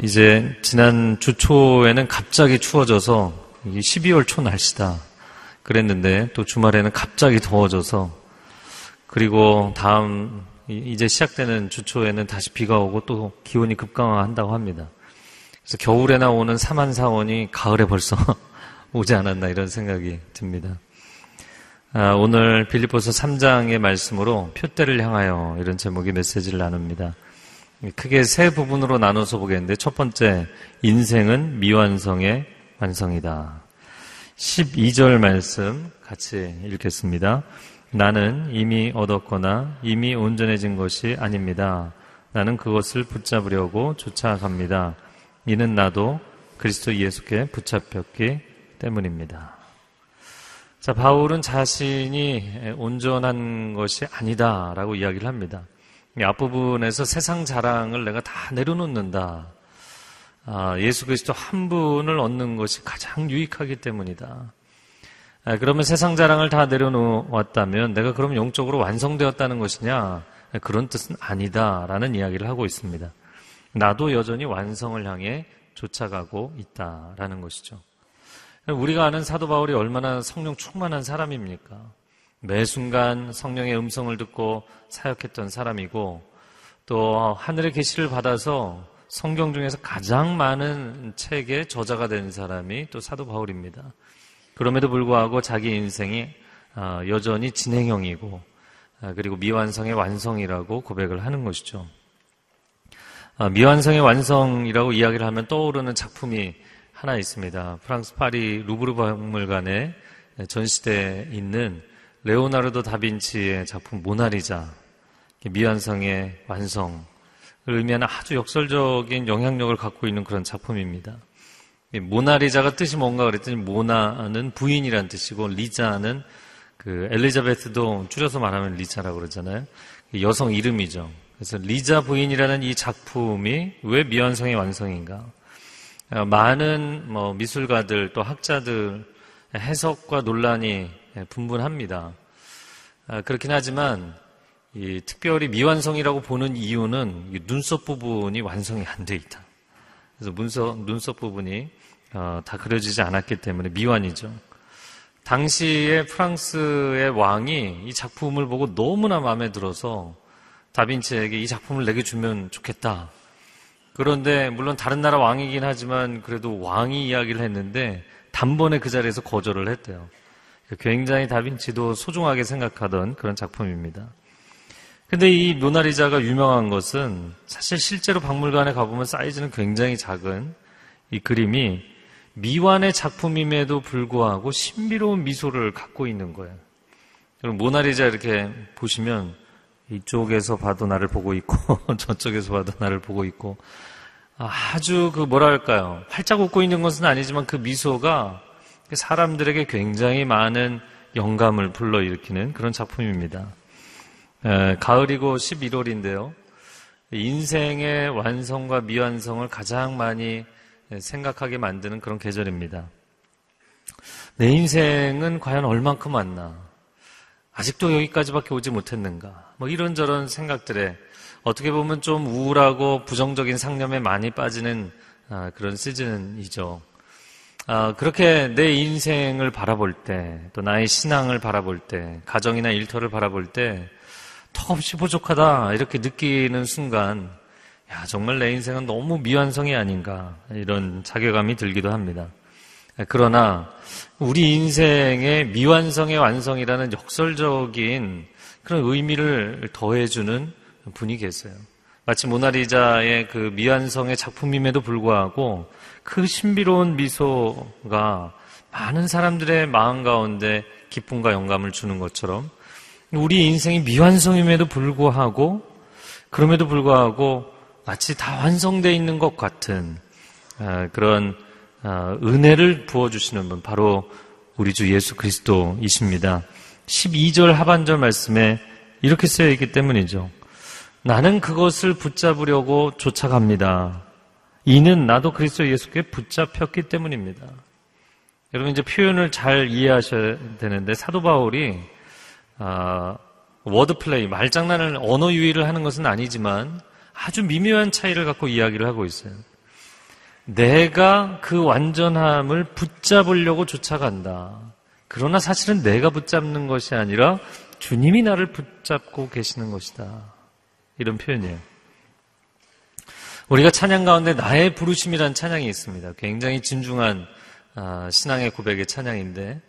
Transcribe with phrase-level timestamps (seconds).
[0.00, 3.32] 아, 이제 지난 주 초에는 갑자기 추워져서
[3.66, 4.96] 12월 초 날씨다.
[5.62, 8.10] 그랬는데 또 주말에는 갑자기 더워져서
[9.06, 14.88] 그리고 다음 이제 시작되는 주 초에는 다시 비가 오고 또 기온이 급강화한다고 합니다.
[15.62, 18.16] 그래서 겨울에나 오는 사만사원이 가을에 벌써
[18.92, 20.78] 오지 않았나 이런 생각이 듭니다.
[21.92, 27.14] 아, 오늘 빌리포스 3장의 말씀으로 표대를 향하여 이런 제목의 메시지를 나눕니다.
[27.96, 30.46] 크게 세 부분으로 나눠서 보겠는데 첫 번째
[30.82, 32.44] 인생은 미완성의
[32.78, 33.62] 완성이다.
[34.36, 37.42] 12절 말씀 같이 읽겠습니다.
[37.90, 41.92] 나는 이미 얻었거나 이미 온전해진 것이 아닙니다.
[42.32, 44.94] 나는 그것을 붙잡으려고 쫓아갑니다.
[45.46, 46.20] 이는 나도
[46.58, 48.40] 그리스도 예수께 붙잡혔기
[48.78, 49.56] 때문입니다.
[50.80, 55.62] 자, 바울은 자신이 온전한 것이 아니다라고 이야기를 합니다.
[56.20, 59.46] 앞부분에서 세상 자랑을 내가 다 내려놓는다.
[60.46, 64.52] 아, 예수 그리스도 한 분을 얻는 것이 가장 유익하기 때문이다.
[65.44, 70.24] 아, 그러면 세상 자랑을 다 내려놓았다면 내가 그럼 영적으로 완성되었다는 것이냐?
[70.60, 73.12] 그런 뜻은 아니다라는 이야기를 하고 있습니다.
[73.72, 77.80] 나도 여전히 완성을 향해 쫓아가고 있다라는 것이죠.
[78.66, 81.76] 우리가 아는 사도 바울이 얼마나 성령 충만한 사람입니까?
[82.42, 86.22] 매 순간 성령의 음성을 듣고 사역했던 사람이고
[86.86, 93.92] 또 하늘의 계시를 받아서 성경 중에서 가장 많은 책의 저자가 된 사람이 또 사도 바울입니다.
[94.54, 96.28] 그럼에도 불구하고 자기 인생이
[96.74, 98.40] 아, 여전히 진행형이고
[99.02, 101.86] 아, 그리고 미완성의 완성이라고 고백을 하는 것이죠.
[103.36, 106.54] 아, 미완성의 완성이라고 이야기를 하면 떠오르는 작품이
[106.92, 107.80] 하나 있습니다.
[107.84, 109.94] 프랑스 파리 루브르 박물관에
[110.48, 111.82] 전시대에 있는
[112.22, 114.70] 레오나르도 다빈치의 작품 모나리자,
[115.44, 117.00] 미완성의 완성을
[117.66, 121.16] 의미하는 아주 역설적인 영향력을 갖고 있는 그런 작품입니다.
[122.02, 126.22] 모나리자가 뜻이 뭔가 그랬더니 모나는 부인이란 뜻이고 리자는
[126.76, 129.64] 그 엘리자베트도 줄여서 말하면 리자라고 그러잖아요.
[130.20, 131.10] 여성 이름이죠.
[131.36, 135.24] 그래서 리자 부인이라는 이 작품이 왜 미완성의 완성인가?
[136.26, 139.04] 많은 뭐 미술가들 또 학자들
[139.54, 142.12] 해석과 논란이 분분합니다.
[143.08, 144.14] 아, 그렇긴 하지만
[145.06, 149.40] 특별히 미완성이라고 보는 이유는 눈썹 부분이 완성이 안 돼 있다.
[150.16, 151.68] 그래서 문서, 눈썹 부분이
[152.12, 154.32] 어, 다 그려지지 않았기 때문에 미완이죠.
[155.24, 160.16] 당시에 프랑스의 왕이 이 작품을 보고 너무나 마음에 들어서
[160.72, 163.10] 다빈치에게 이 작품을 내게 주면 좋겠다.
[163.92, 170.08] 그런데 물론 다른 나라 왕이긴 하지만 그래도 왕이 이야기를 했는데 단번에 그 자리에서 거절을 했대요.
[170.78, 174.08] 굉장히 다빈치도 소중하게 생각하던 그런 작품입니다.
[175.08, 180.54] 근데 이 모나리자가 유명한 것은 사실 실제로 박물관에 가보면 사이즈는 굉장히 작은
[181.10, 181.82] 이 그림이
[182.34, 186.54] 미완의 작품임에도 불구하고 신비로운 미소를 갖고 있는 거예요.
[187.42, 189.34] 여러분 모나리자 이렇게 보시면
[189.90, 191.56] 이쪽에서 봐도 나를 보고 있고
[191.98, 193.56] 저쪽에서 봐도 나를 보고 있고
[194.36, 198.42] 아주 그 뭐랄까요 활짝 웃고 있는 것은 아니지만 그 미소가
[198.96, 200.80] 사람들에게 굉장히 많은
[201.16, 203.48] 영감을 불러일으키는 그런 작품입니다.
[204.44, 206.32] 에, 가을이고 11월인데요.
[207.12, 210.44] 인생의 완성과 미완성을 가장 많이
[210.98, 212.88] 생각하게 만드는 그런 계절입니다.
[214.36, 216.56] 내 인생은 과연 얼만큼 왔나?
[217.52, 219.54] 아직도 여기까지밖에 오지 못했는가?
[219.56, 220.96] 뭐 이런저런 생각들에
[221.42, 224.92] 어떻게 보면 좀 우울하고 부정적인 상념에 많이 빠지는
[225.28, 226.80] 아, 그런 시즌이죠.
[227.72, 233.88] 아, 그렇게 내 인생을 바라볼 때, 또 나의 신앙을 바라볼 때, 가정이나 일터를 바라볼 때,
[234.52, 237.30] 턱없이 부족하다, 이렇게 느끼는 순간,
[237.92, 242.26] 야, 정말 내 인생은 너무 미완성이 아닌가, 이런 자괴감이 들기도 합니다.
[243.06, 243.70] 그러나,
[244.18, 248.26] 우리 인생의 미완성의 완성이라는 역설적인
[248.64, 250.52] 그런 의미를 더해주는
[250.94, 251.54] 분이 계세요.
[252.04, 255.70] 마치 모나리자의 그 미완성의 작품임에도 불구하고
[256.02, 258.32] 그 신비로운 미소가
[258.72, 262.50] 많은 사람들의 마음 가운데 기쁨과 영감을 주는 것처럼
[263.12, 265.62] 우리 인생이 미완성임에도 불구하고
[266.30, 267.52] 그럼에도 불구하고
[267.84, 269.98] 마치 다 완성되어 있는 것 같은
[270.58, 271.36] 아, 그런
[271.82, 274.08] 아, 은혜를 부어주시는 분 바로
[274.56, 276.42] 우리 주 예수 그리스도이십니다.
[276.86, 278.60] 12절 하반절 말씀에
[279.02, 280.30] 이렇게 쓰여 있기 때문이죠.
[281.02, 284.02] 나는 그것을 붙잡으려고 쫓아갑니다.
[284.66, 287.46] 이는 나도 그리스도 예수께 붙잡혔기 때문입니다.
[288.52, 291.78] 여러분 이제 표현을 잘 이해하셔야 되는데 사도 바울이
[292.58, 293.16] 아,
[293.64, 296.80] word play 말장난을 언어 유희를 하는 것은 아니지만
[297.14, 299.32] 아주 미묘한 차이를 갖고 이야기를 하고 있어요.
[300.44, 304.58] 내가 그 완전함을 붙잡으려고 쫓아간다.
[305.08, 307.38] 그러나 사실은 내가 붙잡는 것이 아니라
[307.78, 310.39] 주님이 나를 붙잡고 계시는 것이다.
[311.00, 311.58] 이런 표현이에요.
[313.48, 316.12] 우리가 찬양 가운데 나의 부르심이란 찬양이 있습니다.
[316.18, 317.26] 굉장히 진중한
[317.74, 319.62] 아, 신앙의 고백의 찬양인데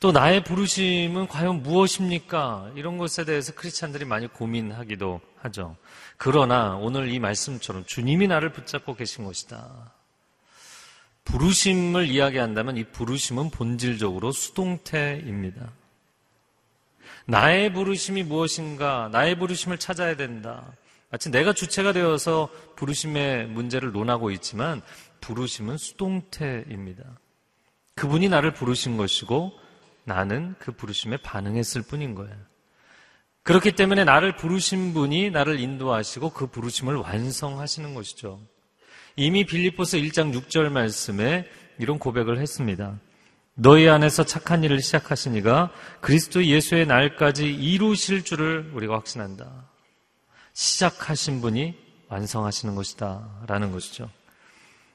[0.00, 2.72] 또 나의 부르심은 과연 무엇입니까?
[2.74, 5.76] 이런 것에 대해서 크리스찬들이 많이 고민하기도 하죠.
[6.16, 9.92] 그러나 오늘 이 말씀처럼 주님이 나를 붙잡고 계신 것이다.
[11.24, 15.70] 부르심을 이야기한다면 이 부르심은 본질적으로 수동태입니다.
[17.26, 19.08] 나의 부르심이 무엇인가?
[19.12, 20.72] 나의 부르심을 찾아야 된다.
[21.10, 24.80] 마치 내가 주체가 되어서 부르심의 문제를 논하고 있지만
[25.20, 27.02] 부르심은 수동태입니다.
[27.96, 29.52] 그분이 나를 부르신 것이고
[30.04, 32.34] 나는 그 부르심에 반응했을 뿐인 거예요.
[33.42, 38.40] 그렇기 때문에 나를 부르신 분이 나를 인도하시고 그 부르심을 완성하시는 것이죠.
[39.16, 41.46] 이미 빌립보서 1장 6절 말씀에
[41.78, 42.98] 이런 고백을 했습니다.
[43.62, 45.70] 너희 안에서 착한 일을 시작하시니가
[46.00, 49.68] 그리스도 예수의 날까지 이루실 줄을 우리가 확신한다.
[50.54, 51.76] 시작하신 분이
[52.08, 53.44] 완성하시는 것이다.
[53.46, 54.08] 라는 것이죠.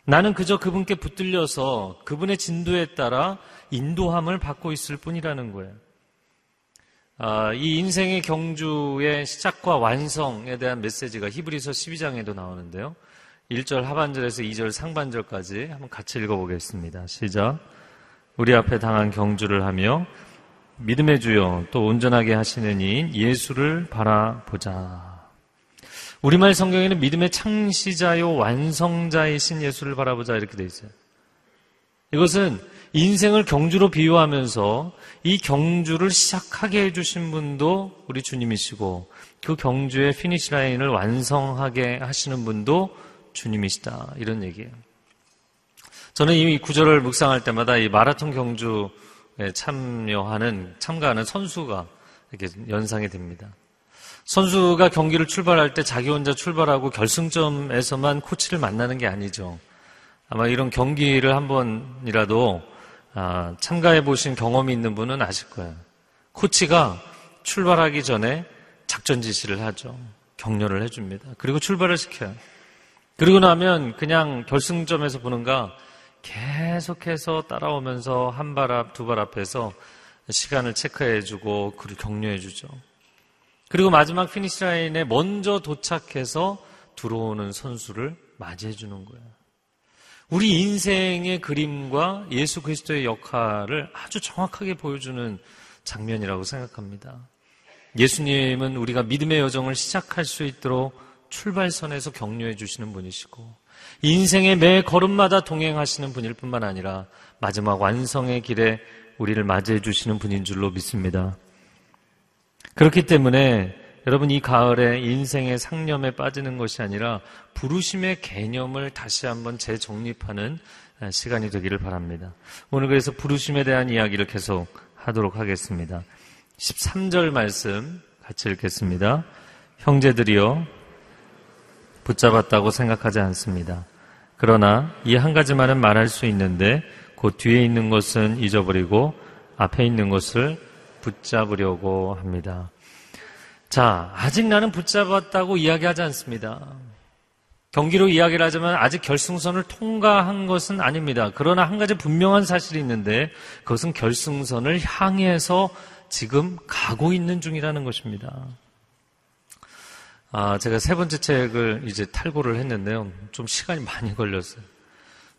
[0.06, 3.38] 나는 그저 그분께 붙들려서 그분의 진도에 따라
[3.70, 5.72] 인도함을 받고 있을 뿐이라는 거예요.
[7.20, 12.96] 아, 이 인생의 경주의 시작과 완성에 대한 메시지가 히브리서 12장에도 나오는데요.
[13.52, 17.06] 1절 하반절에서 2절 상반절까지 한번 같이 읽어보겠습니다.
[17.06, 17.75] 시작.
[18.38, 20.06] 우리 앞에 당한 경주를 하며
[20.78, 25.16] 믿음의 주여 또 온전하게 하시는 이인 예수를 바라보자.
[26.22, 30.90] 우리말 성경에는 믿음의 창시자요 완성자이신 예수를 바라보자 이렇게 되어 있어요.
[32.12, 32.60] 이것은
[32.94, 34.94] 인생을 경주로 비유하면서
[35.24, 39.12] 이 경주를 시작하게 해주신 분도 우리 주님이시고
[39.46, 42.96] 그 경주의 finish line을 완성하게 하시는 분도
[43.34, 44.16] 주님이시다.
[44.18, 44.72] 이런 얘기예요.
[46.16, 51.88] 저는 이 구절을 묵상할 때마다 이 마라톤 경주에 참여하는, 참가하는 선수가
[52.32, 53.50] 이렇게 연상이 됩니다.
[54.24, 59.60] 선수가 경기를 출발할 때 자기 혼자 출발하고 결승점에서만 코치를 만나는 게 아니죠.
[60.30, 62.62] 아마 이런 경기를 한 번이라도
[63.14, 65.76] 아, 참가해 보신 경험이 있는 분은 아실 거예요.
[66.32, 66.98] 코치가
[67.44, 68.46] 출발하기 전에
[68.88, 70.00] 작전 지시를 하죠.
[70.38, 71.32] 격려를 해줍니다.
[71.38, 72.34] 그리고 출발을 시켜요.
[73.18, 75.76] 그리고 나면 그냥 결승점에서 보는가
[76.26, 79.74] 계속해서 따라오면서 한 발 앞, 두 발 앞에서
[80.30, 82.68] 시간을 체크해주고 그를 격려해주죠.
[83.70, 86.64] 그리고 마지막 finish line에 먼저 도착해서
[86.96, 89.24] 들어오는 선수를 맞이해주는 거예요.
[90.30, 95.38] 우리 인생의 그림과 예수 그리스도의 역할을 아주 정확하게 보여주는
[95.84, 97.28] 장면이라고 생각합니다.
[98.00, 101.00] 예수님은 우리가 믿음의 여정을 시작할 수 있도록
[101.30, 103.56] 출발선에서 격려해 주시는 분이시고
[104.02, 107.06] 인생의 매 걸음마다 동행하시는 분일 뿐만 아니라
[107.40, 108.80] 마지막 완성의 길에
[109.18, 111.38] 우리를 맞이해 주시는 분인 줄로 믿습니다.
[112.76, 113.76] 그렇기 때문에
[114.08, 117.22] 여러분 이 가을에 인생의 상념에 빠지는 것이 아니라
[117.56, 120.60] 부르심의 개념을 다시 한번 재정립하는
[121.12, 122.34] 시간이 되기를 바랍니다.
[122.70, 126.04] 오늘 그래서 부르심에 대한 이야기를 계속 하도록 하겠습니다.
[126.58, 129.24] 13절 말씀 같이 읽겠습니다.
[129.80, 130.66] 형제들이여
[132.06, 133.84] 붙잡았다고 생각하지 않습니다.
[134.38, 136.84] 그러나 이 한 가지만은 말할 수 있는데
[137.16, 139.14] 곧 뒤에 있는 것은 잊어버리고
[139.58, 140.58] 앞에 있는 것을
[141.02, 142.70] 붙잡으려고 합니다.
[143.70, 146.60] 자, 아직 나는 붙잡았다고 이야기하지 않습니다.
[147.72, 151.32] 경기로 이야기를 하자면 아직 결승선을 통과한 것은 아닙니다.
[151.36, 153.32] 그러나 한 가지 분명한 사실이 있는데
[153.64, 155.70] 그것은 결승선을 향해서
[156.08, 158.46] 지금 가고 있는 중이라는 것입니다.
[160.38, 163.10] 아, 제가 세 번째 책을 이제 탈고를 했는데요.
[163.32, 164.62] 좀 시간이 많이 걸렸어요.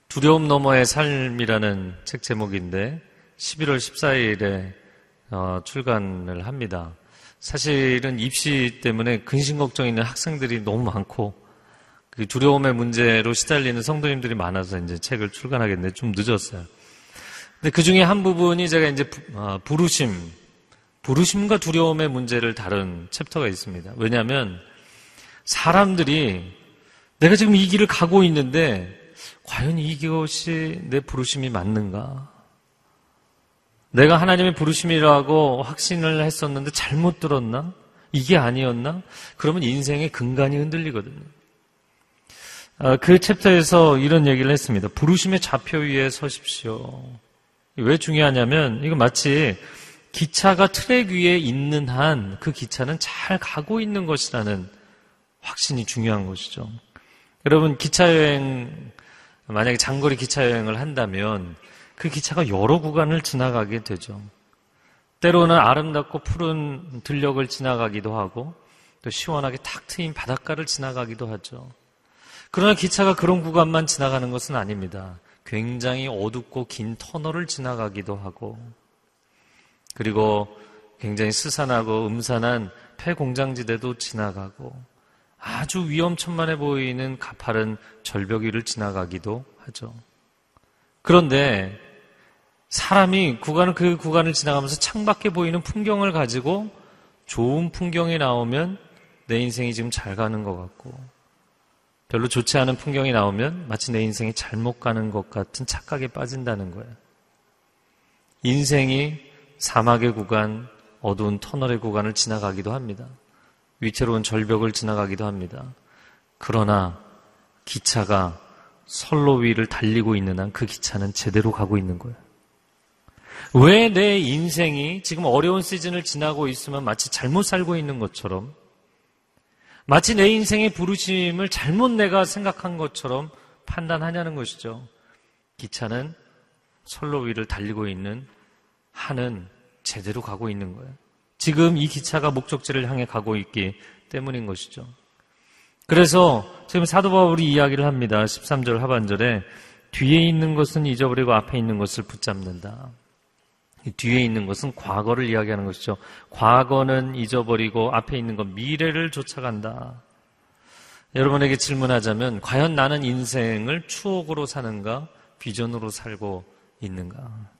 [0.08, 3.02] 두려움 너머의 삶이라는 책 제목인데
[3.36, 4.72] 11월 14일에
[5.28, 6.94] 어, 출간을 합니다.
[7.40, 11.34] 사실은 입시 때문에 근심 걱정 있는 학생들이 너무 많고
[12.08, 16.64] 그 두려움의 문제로 시달리는 성도님들이 많아서 이제 책을 출간하겠는데 좀 늦었어요.
[17.60, 20.14] 근데 그 중에 한 부분이 제가 이제 어, 부르심,
[21.02, 23.92] 부르심과 두려움의 문제를 다룬 챕터가 있습니다.
[23.98, 24.58] 왜냐하면
[25.46, 26.52] 사람들이
[27.18, 28.94] 내가 지금 이 길을 가고 있는데
[29.44, 32.30] 과연 이것이 내 부르심이 맞는가?
[33.90, 37.72] 내가 하나님의 부르심이라고 확신을 했었는데 잘못 들었나?
[38.12, 39.02] 이게 아니었나?
[39.36, 41.20] 그러면 인생의 근간이 흔들리거든요.
[42.78, 44.88] 아, 그 챕터에서 이런 얘기를 했습니다.
[44.88, 47.02] 부르심의 좌표 위에 서십시오.
[47.76, 49.56] 왜 중요하냐면 이거 마치
[50.12, 54.75] 기차가 트랙 위에 있는 한 그 기차는 잘 가고 있는 것이라는
[55.46, 56.68] 확신이 중요한 것이죠.
[57.46, 58.92] 여러분, 기차 여행,
[59.46, 61.56] 만약에 장거리 기차 여행을 한다면
[61.94, 64.20] 그 기차가 여러 구간을 지나가게 되죠.
[65.20, 68.54] 때로는 아름답고 푸른 들녘을 지나가기도 하고
[69.02, 71.70] 또 시원하게 탁 트인 바닷가를 지나가기도 하죠.
[72.50, 75.18] 그러나 기차가 그런 구간만 지나가는 것은 아닙니다.
[75.44, 78.58] 굉장히 어둡고 긴 터널을 지나가기도 하고
[79.94, 80.48] 그리고
[80.98, 84.74] 굉장히 스산하고 음산한 폐공장지대도 지나가고
[85.46, 89.94] 아주 위험천만해 보이는 가파른 절벽 위를 지나가기도 하죠.
[91.02, 91.78] 그런데
[92.68, 96.68] 사람이 구간을 그 구간을 지나가면서 창밖에 보이는 풍경을 가지고
[97.26, 98.76] 좋은 풍경이 나오면
[99.28, 100.92] 내 인생이 지금 잘 가는 것 같고
[102.08, 106.90] 별로 좋지 않은 풍경이 나오면 마치 내 인생이 잘못 가는 것 같은 착각에 빠진다는 거예요.
[108.42, 109.20] 인생이
[109.58, 110.68] 사막의 구간,
[111.00, 113.06] 어두운 터널의 구간을 지나가기도 합니다.
[113.80, 115.74] 위태로운 절벽을 지나가기도 합니다.
[116.38, 117.00] 그러나
[117.64, 118.40] 기차가
[118.86, 122.16] 선로 위를 달리고 있는 한 그 기차는 제대로 가고 있는 거예요.
[123.52, 128.54] 왜 내 인생이 지금 어려운 시즌을 지나고 있으면 마치 잘못 살고 있는 것처럼
[129.86, 133.30] 마치 내 인생의 부르심을 잘못 내가 생각한 것처럼
[133.66, 134.86] 판단하냐는 것이죠.
[135.58, 136.14] 기차는
[136.84, 138.26] 선로 위를 달리고 있는
[138.92, 139.48] 한은
[139.82, 140.92] 제대로 가고 있는 거예요.
[141.46, 143.76] 지금 이 기차가 목적지를 향해 가고 있기
[144.08, 144.84] 때문인 것이죠.
[145.86, 148.24] 그래서 지금 사도 바울이 이야기를 합니다.
[148.24, 149.44] 13절 하반절에
[149.92, 152.90] 뒤에 있는 것은 잊어버리고 앞에 있는 것을 붙잡는다.
[153.96, 155.98] 뒤에 있는 것은 과거를 이야기하는 것이죠.
[156.30, 160.02] 과거는 잊어버리고 앞에 있는 것 미래를 쫓아간다.
[161.14, 165.06] 여러분에게 질문하자면 과연 나는 인생을 추억으로 사는가
[165.38, 166.42] 비전으로 살고
[166.80, 167.55] 있는가?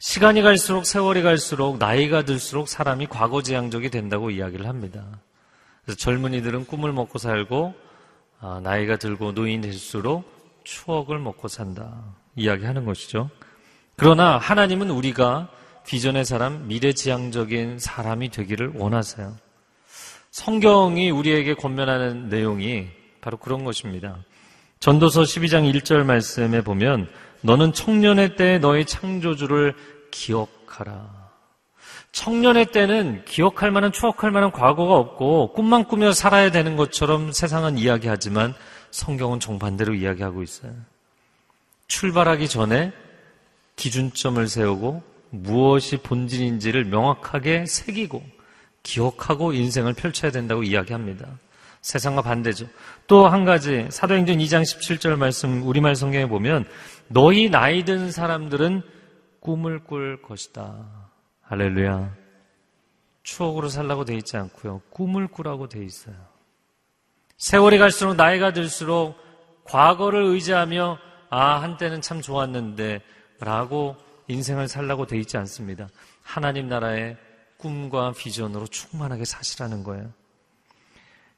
[0.00, 5.04] 시간이 갈수록 세월이 갈수록 나이가 들수록 사람이 과거지향적이 된다고 이야기를 합니다.
[5.84, 7.74] 그래서 젊은이들은 꿈을 먹고 살고
[8.40, 10.24] 아, 나이가 들고 노인 될수록
[10.64, 12.02] 추억을 먹고 산다
[12.34, 13.28] 이야기하는 것이죠.
[13.96, 15.50] 그러나 하나님은 우리가
[15.86, 19.36] 비전의 사람, 미래지향적인 사람이 되기를 원하세요.
[20.30, 22.86] 성경이 우리에게 권면하는 내용이
[23.20, 24.16] 바로 그런 것입니다.
[24.78, 27.10] 전도서 12장 1절 말씀에 보면
[27.42, 29.74] 너는 청년의 때에 너의 창조주를
[30.10, 31.20] 기억하라.
[32.12, 38.54] 청년의 때는 기억할 만한 추억할 만한 과거가 없고 꿈만 꾸며 살아야 되는 것처럼 세상은 이야기하지만
[38.90, 40.72] 성경은 정반대로 이야기하고 있어요.
[41.86, 42.92] 출발하기 전에
[43.76, 48.22] 기준점을 세우고 무엇이 본질인지를 명확하게 새기고
[48.82, 51.26] 기억하고 인생을 펼쳐야 된다고 이야기합니다.
[51.80, 52.66] 세상과 반대죠.
[53.06, 56.66] 또 한 가지 사도행전 2장 17절 말씀 우리말 성경에 보면
[57.08, 58.82] 너희 나이 든 사람들은
[59.40, 60.86] 꿈을 꿀 것이다.
[61.42, 62.14] 할렐루야.
[63.22, 64.82] 추억으로 살라고 돼 있지 않고요.
[64.90, 66.14] 꿈을 꾸라고 돼 있어요.
[67.38, 69.16] 세월이 갈수록 나이가 들수록
[69.64, 70.98] 과거를 의지하며
[71.30, 73.00] 아, 한때는 참 좋았는데
[73.40, 73.96] 라고
[74.28, 75.88] 인생을 살라고 돼 있지 않습니다.
[76.22, 77.16] 하나님 나라의
[77.56, 80.12] 꿈과 비전으로 충만하게 사시라는 거예요.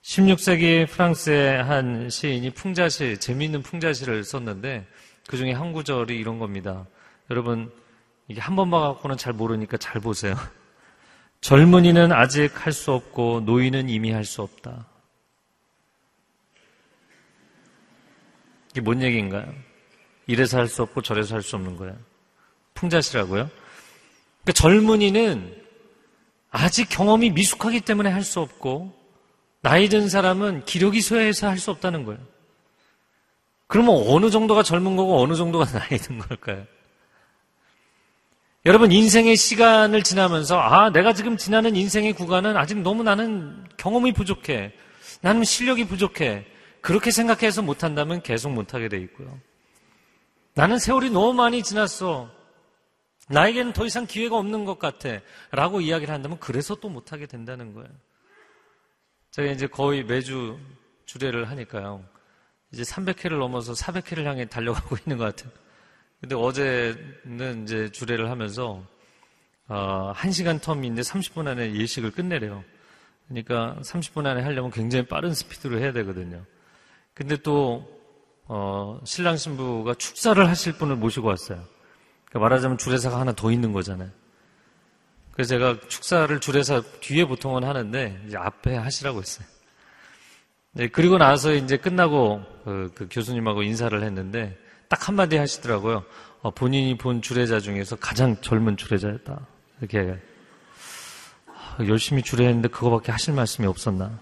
[0.03, 4.87] 16세기 프랑스의 한 시인이 풍자시, 재미있는 풍자시를 썼는데
[5.29, 6.87] 그 중에 한 구절이 이런 겁니다.
[7.31, 7.71] 여러분,
[8.29, 10.35] 이게 한 번 봐갖고는 잘 모르니까 잘 보세요.
[11.41, 14.87] 젊은이는 아직 할 수 없고 노인은 이미 할 수 없다.
[18.73, 19.53] 이게 뭔 얘기인가요?
[20.27, 21.97] 이래서 할 수 없고 저래서 할 수 없는 거예요.
[22.75, 23.51] 풍자시라고요?
[24.43, 25.63] 그러니까 젊은이는
[26.51, 29.01] 아직 경험이 미숙하기 때문에 할 수 없고
[29.63, 30.65] 나이 든 사람은
[31.01, 32.21] 쇠해서 할 수 없다는 거예요.
[33.69, 36.67] 그러면 어느 정도가 젊은 거고 어느 정도가 나이 든 걸까요?
[38.65, 44.73] 여러분 인생의 시간을 지나면서 아 내가 지금 지나는 인생의 구간은 아직 너무 나는 경험이 부족해.
[45.21, 46.45] 나는 실력이 부족해.
[46.81, 49.39] 그렇게 생각해서 못한다면 계속 못하게 돼 있고요.
[50.55, 52.31] 나는 세월이 너무 많이 지났어.
[53.29, 55.21] 나에게는 더 이상 기회가 없는 것 같아.
[55.51, 57.89] 라고 이야기를 한다면 그래서 또 못하게 된다는 거예요.
[59.33, 60.59] 제가 이제 거의 매주
[61.07, 62.05] 주례를 하니까요.
[62.71, 65.51] 이제 300회를 넘어서 400회를 향해 달려가고 있는 것 같아요.
[66.21, 68.85] 근데 어제는 이제 주례를 하면서,
[69.69, 72.63] 어, 1시간 텀인데 30분 안에 예식을 끝내래요.
[73.27, 76.45] 그러니까 30분 안에 하려면 굉장히 빠른 스피드로 해야 되거든요.
[77.15, 77.89] 근데 또,
[78.45, 81.65] 어, 신랑 신부가 축사를 하실 분을 모시고 왔어요.
[82.27, 84.11] 그러니까 말하자면 주례사가 하나 더 있는 거잖아요.
[85.33, 89.47] 그래서 제가 축사를 주례사 뒤에 보통은 하는데 이제 앞에 하시라고 했어요.
[90.73, 94.59] 네, 그리고 나서 이제 끝나고 그, 그 교수님하고 인사를 했는데
[94.89, 96.05] 딱 한마디 하시더라고요.
[96.43, 99.47] 어, 본인이 본 주례자 중에서 가장 젊은 주례자였다.
[99.81, 100.19] 이렇게
[101.47, 104.19] 아, 열심히 주례했는데 그거밖에 하실 말씀이 없었나.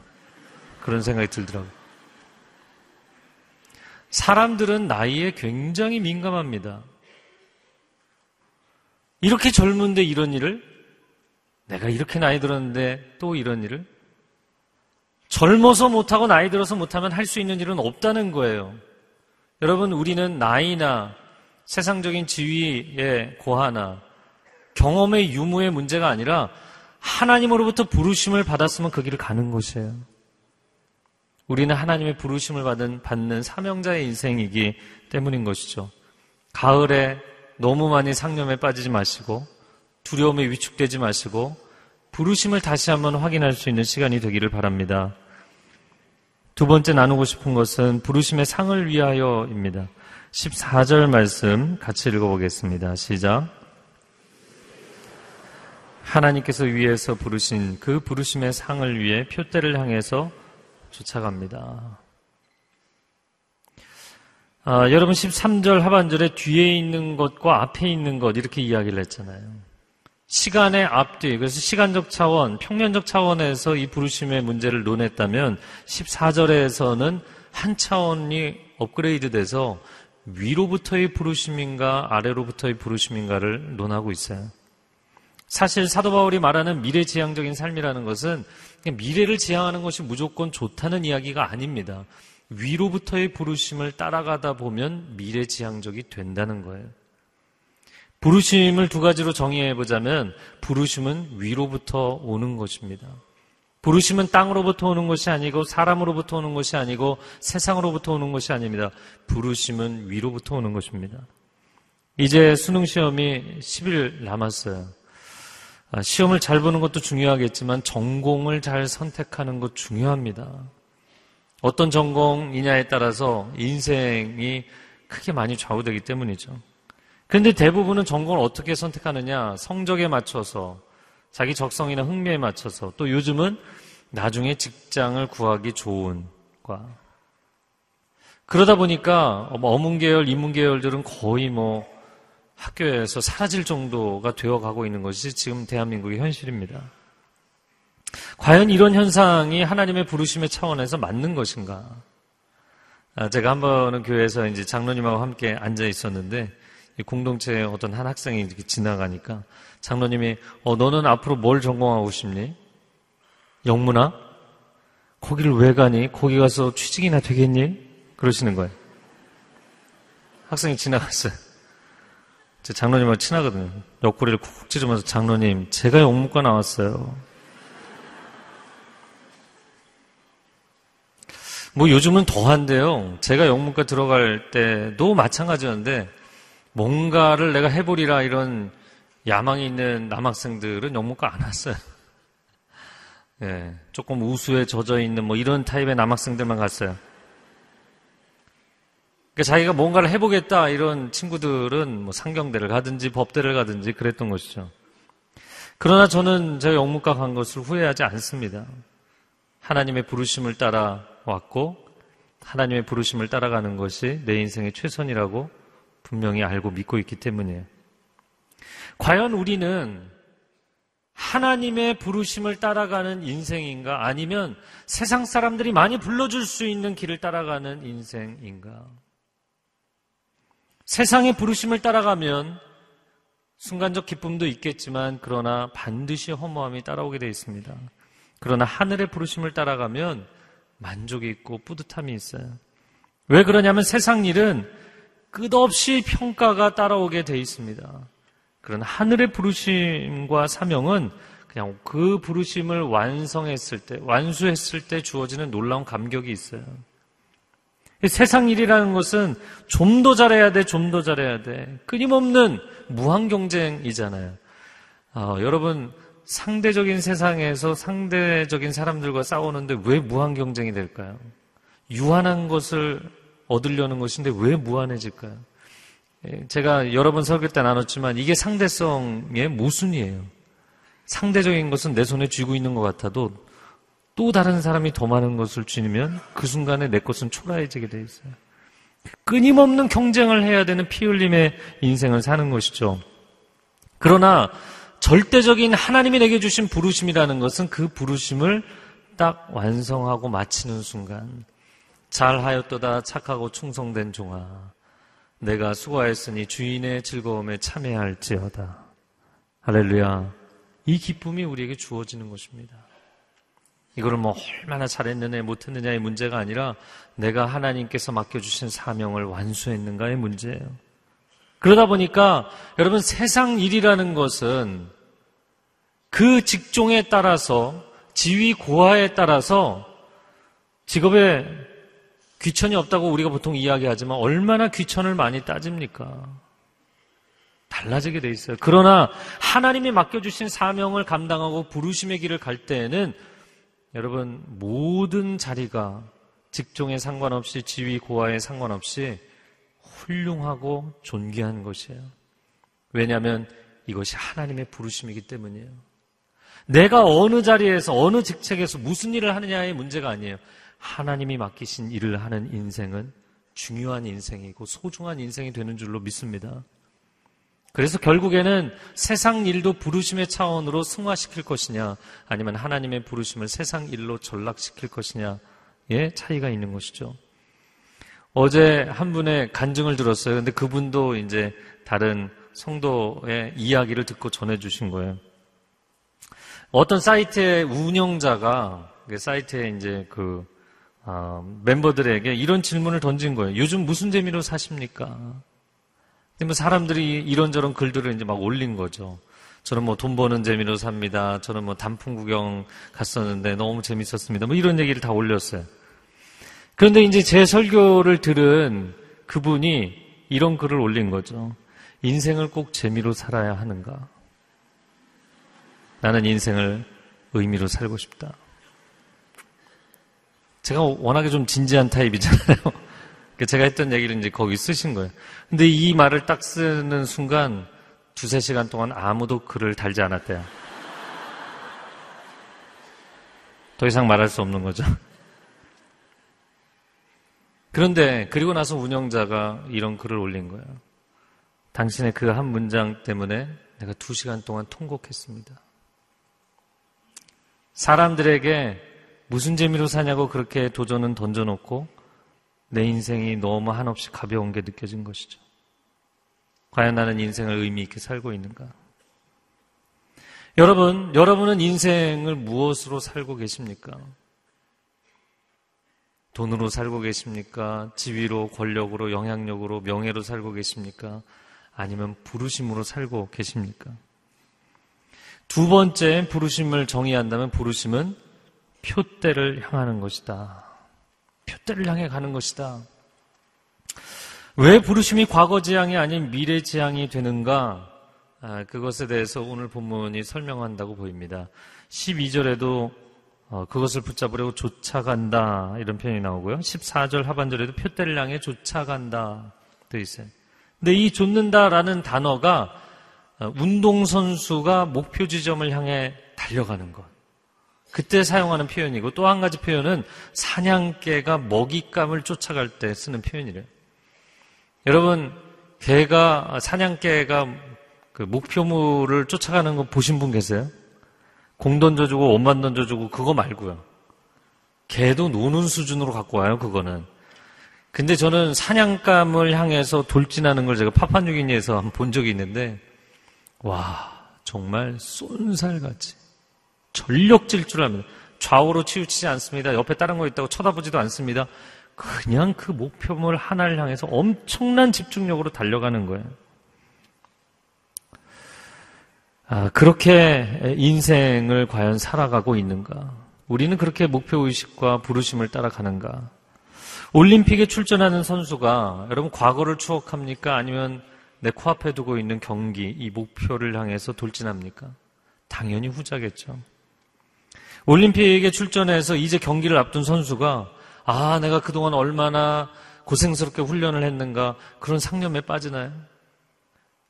[0.81, 1.71] 그런 생각이 들더라고요.
[4.11, 6.83] 사람들은 나이에 굉장히 민감합니다.
[9.21, 10.70] 이렇게 젊은데 이런 일을?
[11.71, 13.87] 내가 이렇게 나이 들었는데 또 이런 일을?
[15.29, 18.75] 젊어서 못하고 나이 들어서 못하면 할 수 있는 일은 없다는 거예요.
[19.63, 21.15] 여러분, 우리는 나이나
[21.67, 24.03] 세상적인 지위의 고하나
[24.75, 26.51] 경험의 유무의 문제가 아니라
[26.99, 29.95] 하나님으로부터 부르심을 받았으면 그 길을 가는 것이에요.
[31.47, 34.75] 우리는 하나님의 부르심을 받은, 받는 사명자의 인생이기
[35.09, 35.91] 때문인 것이죠.
[36.53, 37.19] 가을에
[37.59, 39.47] 너무 많이 상념에 빠지지 마시고
[40.05, 41.57] 두려움에 위축되지 마시고
[42.13, 45.15] 부르심을 다시 한번 확인할 수 있는 시간이 되기를 바랍니다.
[46.55, 49.89] 두 번째 나누고 싶은 것은 부르심의 상을 위하여입니다.
[50.33, 52.97] 14절 말씀 같이 읽어보겠습니다.
[52.97, 53.49] 시작.
[56.03, 60.31] 하나님께서 위에서 부르신 그 부르심의 상을 위해 표대를 향해서
[60.91, 61.99] 쫓아갑니다.
[64.65, 69.70] 아, 여러분 13절 하반절에 뒤에 있는 것과 앞에 있는 것 이렇게 이야기를 했잖아요.
[70.31, 77.21] 시간의 앞뒤, 그래서 시간적 차원, 평면적 차원에서 이 부르심의 문제를 논했다면 14절에서는
[77.51, 79.83] 한 차원이 업그레이드 돼서
[80.27, 84.53] 위로부터의 부르심인가 아래로부터의 부르심인가를 논하고 있어요.
[85.49, 88.45] 사실 사도 바울이 말하는 미래지향적인 삶이라는 것은
[88.87, 92.05] 미래를 지향하는 것이 무조건 좋다는 이야기가 아닙니다.
[92.51, 96.87] 위로부터의 부르심을 따라가다 보면 미래지향적이 된다는 거예요.
[98.21, 103.07] 부르심을 두 가지로 정의해 보자면 부르심은 위로부터 오는 것입니다.
[103.81, 108.91] 부르심은 땅으로부터 오는 것이 아니고 사람으로부터 오는 것이 아니고 세상으로부터 오는 것이 아닙니다.
[109.27, 111.19] 부르심은 위로부터 오는 것입니다.
[112.19, 114.87] 이제 수능 시험이 10일 남았어요.
[115.93, 120.63] 아, 시험을 잘 보는 것도 중요하겠지만 전공을 잘 선택하는 것 중요합니다.
[121.63, 124.65] 어떤 전공이냐에 따라서 인생이
[125.09, 126.70] 크게 많이 좌우되기 때문이죠.
[127.31, 129.55] 그런데 대부분은 전공을 어떻게 선택하느냐?
[129.57, 130.81] 성적에 맞춰서,
[131.31, 133.57] 자기 적성이나 흥미에 맞춰서, 또 요즘은
[134.11, 136.27] 나중에 직장을 구하기 좋은
[136.65, 136.85] 과.
[138.47, 141.87] 그러다 보니까 뭐 어문계열, 인문계열들은 거의 뭐
[142.57, 146.83] 학교에서 사라질 정도가 되어 가고 있는 것이 지금 대한민국의 현실입니다.
[148.39, 151.89] 과연 이런 현상이 하나님의 부르심의 차원에서 맞는 것인가?
[153.15, 156.60] 아, 제가 한 번은 교회에서 이제 장로님하고 함께 앉아 있었는데
[157.03, 159.43] 공동체에 어떤 한 학생이 이렇게 지나가니까
[159.81, 162.55] 장로님이 어 너는 앞으로 뭘 전공하고 싶니?
[163.67, 164.15] 영문학?
[165.21, 166.11] 거기를 왜 가니?
[166.13, 167.79] 거기 가서 취직이나 되겠니?
[168.17, 168.71] 그러시는 거예요.
[170.49, 171.33] 학생이 지나갔어요.
[172.63, 173.71] 제 장로님하고 친하거든요.
[174.03, 177.15] 옆구리를 쿡쿡 찢으면서 장로님, 제가 영문과 나왔어요.
[181.73, 183.19] 뭐 요즘은 더한데요.
[183.21, 186.09] 제가 영문과 들어갈 때도 마찬가지였는데
[186.73, 188.71] 뭔가를 내가 해보리라 이런
[189.27, 191.75] 야망이 있는 남학생들은 영문과 안 왔어요.
[193.43, 196.97] 예, 조금 우수에 젖어 있는 뭐 이런 타입의 남학생들만 갔어요.
[199.35, 204.71] 그러니까 자기가 뭔가를 해보겠다 이런 친구들은 뭐 상경대를 가든지 법대를 가든지 그랬던 것이죠.
[205.79, 208.67] 그러나 저는 제가 영문과 간 것을 후회하지 않습니다.
[209.61, 211.77] 하나님의 부르심을 따라 왔고
[212.43, 215.60] 하나님의 부르심을 따라가는 것이 내 인생의 최선이라고
[216.03, 217.65] 분명히 알고 믿고 있기 때문이에요.
[218.99, 220.11] 과연 우리는
[221.15, 228.87] 하나님의 부르심을 따라가는 인생인가 아니면 세상 사람들이 많이 불러줄 수 있는 길을 따라가는 인생인가?
[230.87, 232.59] 세상의 부르심을 따라가면
[233.59, 237.75] 순간적 기쁨도 있겠지만 그러나 반드시 허무함이 따라오게 되어 있습니다.
[238.41, 240.27] 그러나 하늘의 부르심을 따라가면
[240.79, 242.59] 만족이 있고 뿌듯함이 있어요.
[243.29, 244.69] 왜 그러냐면 세상 일은
[245.31, 248.09] 끝없이 평가가 따라오게 돼 있습니다.
[248.61, 251.11] 그러나 하늘의 부르심과 사명은
[251.49, 256.63] 그냥 그 부르심을 완성했을 때, 완수했을 때 주어지는 놀라운 감격이 있어요.
[258.07, 259.35] 세상 일이라는 것은
[259.67, 261.79] 좀 더 잘해야 돼, 좀 더 잘해야 돼.
[261.87, 264.33] 끊임없는 무한 경쟁이잖아요.
[265.15, 265.93] 어, 여러분,
[266.25, 271.19] 상대적인 세상에서 상대적인 사람들과 싸우는데 왜 무한 경쟁이 될까요?
[271.91, 273.03] 유한한 것을
[273.51, 275.37] 얻으려는 것인데 왜 무한해질까요?
[276.29, 280.25] 예, 제가 여러 번 설교 때 나눴지만 이게 상대성의 모순이에요.
[281.07, 283.33] 상대적인 것은 내 손에 쥐고 있는 것 같아도
[284.15, 288.33] 또 다른 사람이 더 많은 것을 쥐면 그 순간에 내 것은 초라해지게 돼 있어요.
[289.25, 293.01] 끊임없는 경쟁을 해야 되는 피 흘림의 인생을 사는 것이죠.
[293.99, 294.51] 그러나
[295.01, 298.63] 절대적인 하나님이 내게 주신 부르심이라는 것은 그 부르심을
[299.17, 301.45] 딱 완성하고 마치는 순간
[302.11, 304.73] 잘하였도다 착하고 충성된 종아
[305.39, 308.85] 내가 수고하였으니 주인의 즐거움에 참여할지어다.
[309.63, 310.33] 할렐루야.
[310.87, 312.77] 이 기쁨이 우리에게 주어지는 것입니다.
[313.97, 316.75] 이거를 뭐 얼마나 잘했느냐 못했느냐의 문제가 아니라
[317.15, 320.61] 내가 하나님께서 맡겨주신 사명을 완수했는가의 문제예요.
[321.59, 324.89] 그러다 보니까 여러분 세상 일이라는 것은
[326.09, 329.87] 그 직종에 따라서 지위 고하에 따라서
[330.87, 331.70] 직업에
[332.41, 336.41] 귀천이 없다고 우리가 보통 이야기하지만 얼마나 귀천을 많이 따집니까?
[337.69, 338.57] 달라지게 돼 있어요.
[338.61, 343.15] 그러나 하나님이 맡겨주신 사명을 감당하고 부르심의 길을 갈 때에는
[343.95, 346.03] 여러분 모든 자리가
[346.51, 349.19] 직종에 상관없이 지위 고하에 상관없이
[349.83, 352.03] 훌륭하고 존귀한 것이에요.
[352.93, 353.49] 왜냐하면
[353.87, 355.69] 이것이 하나님의 부르심이기 때문이에요.
[356.67, 360.37] 내가 어느 자리에서 어느 직책에서 무슨 일을 하느냐의 문제가 아니에요.
[360.81, 363.13] 하나님이 맡기신 일을 하는 인생은
[363.55, 366.65] 중요한 인생이고 소중한 인생이 되는 줄로 믿습니다.
[367.73, 376.15] 그래서 결국에는 세상 일도 부르심의 차원으로 승화시킬 것이냐, 아니면 하나님의 부르심을 세상 일로 전락시킬 것이냐의
[376.17, 377.15] 차이가 있는 것이죠.
[378.33, 380.37] 어제 한 분의 간증을 들었어요.
[380.37, 385.19] 근데 그분도 이제 다른 성도의 이야기를 듣고 전해주신 거예요.
[386.73, 390.47] 어떤 사이트의 운영자가 그 사이트에 이제 그
[391.05, 393.57] 어, 멤버들에게 이런 질문을 던진 거예요.
[393.57, 395.41] 요즘 무슨 재미로 사십니까?
[396.45, 399.19] 뭐 사람들이 이런저런 글들을 이제 막 올린 거죠.
[399.63, 401.41] 저는 뭐 돈 버는 재미로 삽니다.
[401.41, 404.47] 저는 뭐 단풍 구경 갔었는데 너무 재밌었습니다.
[404.47, 405.65] 뭐 이런 얘기를 다 올렸어요.
[406.77, 408.95] 그런데 이제 제 설교를 들은
[409.27, 411.55] 그분이 이런 글을 올린 거죠.
[412.03, 414.09] 인생을 꼭 재미로 살아야 하는가?
[416.01, 416.85] 나는 인생을
[417.35, 418.33] 의미로 살고 싶다.
[420.63, 422.59] 제가 워낙에 좀 진지한 타입이잖아요.
[423.47, 425.11] 제가 했던 얘기를 이제 거기 쓰신 거예요.
[425.49, 427.67] 근데 이 말을 딱 쓰는 순간
[428.15, 430.45] 두세 시간 동안 아무도 글을 달지 않았대요.
[433.79, 434.85] 더 이상 말할 수 없는 거죠.
[437.73, 440.65] 그런데 그리고 나서 운영자가 이런 글을 올린 거예요.
[441.73, 445.55] 당신의 그 한 문장 때문에 내가 두 시간 동안 통곡했습니다.
[447.73, 448.90] 사람들에게
[449.31, 451.87] 무슨 재미로 사냐고 그렇게 도전은 던져놓고
[452.69, 455.39] 내 인생이 너무 한없이 가벼운 게 느껴진 것이죠.
[456.73, 458.67] 과연 나는 인생을 의미 있게 살고 있는가?
[460.59, 463.93] 여러분, 여러분은 인생을 무엇으로 살고 계십니까?
[466.33, 467.93] 돈으로 살고 계십니까?
[467.95, 471.23] 지위로, 권력으로, 영향력으로, 명예로 살고 계십니까?
[471.77, 473.93] 아니면 부르심으로 살고 계십니까?
[475.47, 478.30] 두 번째 부르심을 정의한다면 부르심은
[478.83, 480.65] 표대를 향하는 것이다.
[481.47, 482.81] 표대를 향해 가는 것이다.
[484.57, 487.89] 왜 부르심이 과거 지향이 아닌 미래 지향이 되는가?
[488.43, 491.49] 아, 그것에 대해서 오늘 본문이 설명한다고 보입니다.
[491.91, 492.91] 12절에도
[493.51, 496.59] 어, 그것을 붙잡으려고 쫓아간다 이런 표현이 나오고요.
[496.59, 499.53] 14절 하반절에도 표대를 향해 쫓아간다
[499.89, 500.27] 되어 있어요.
[500.79, 502.73] 근데 이 쫓는다라는 단어가
[503.41, 507.05] 어, 운동선수가 목표 지점을 향해 달려가는 것.
[507.91, 513.65] 그때 사용하는 표현이고 또 한 가지 표현은 사냥개가 먹잇감을 쫓아갈 때 쓰는 표현이래요.
[514.87, 515.33] 여러분,
[515.81, 517.47] 개가, 사냥개가
[518.13, 520.69] 그 목표물을 쫓아가는 거 보신 분 계세요?
[521.57, 523.83] 공 던져주고 옷만 던져주고 그거 말고요.
[524.89, 527.05] 개도 노는 수준으로 갖고 와요, 그거는.
[527.93, 532.79] 근데 저는 사냥감을 향해서 돌진하는 걸 제가 파파뉴기니에서 한번 본 적이 있는데,
[533.61, 534.11] 와,
[534.45, 536.20] 정말 쏜살같이
[536.93, 538.09] 전력 질주를 합니다.
[538.39, 539.75] 좌우로 치우치지 않습니다.
[539.75, 541.47] 옆에 다른 거 있다고 쳐다보지도 않습니다.
[541.95, 546.25] 그냥 그 목표물 하나를 향해서 엄청난 집중력으로 달려가는 거예요.
[549.47, 553.13] 아, 그렇게 인생을 과연 살아가고 있는가?
[553.49, 556.31] 우리는 그렇게 목표의식과 부르심을 따라가는가?
[557.13, 560.57] 올림픽에 출전하는 선수가 여러분 과거를 추억합니까?
[560.57, 561.03] 아니면
[561.41, 564.89] 내 코앞에 두고 있는 경기, 이 목표를 향해서 돌진합니까?
[565.49, 566.57] 당연히 후자겠죠.
[567.87, 570.71] 올림픽에 출전해서 이제 경기를 앞둔 선수가
[571.05, 572.69] 아, 내가 그동안 얼마나
[573.05, 575.93] 고생스럽게 훈련을 했는가 그런 상념에 빠지나요?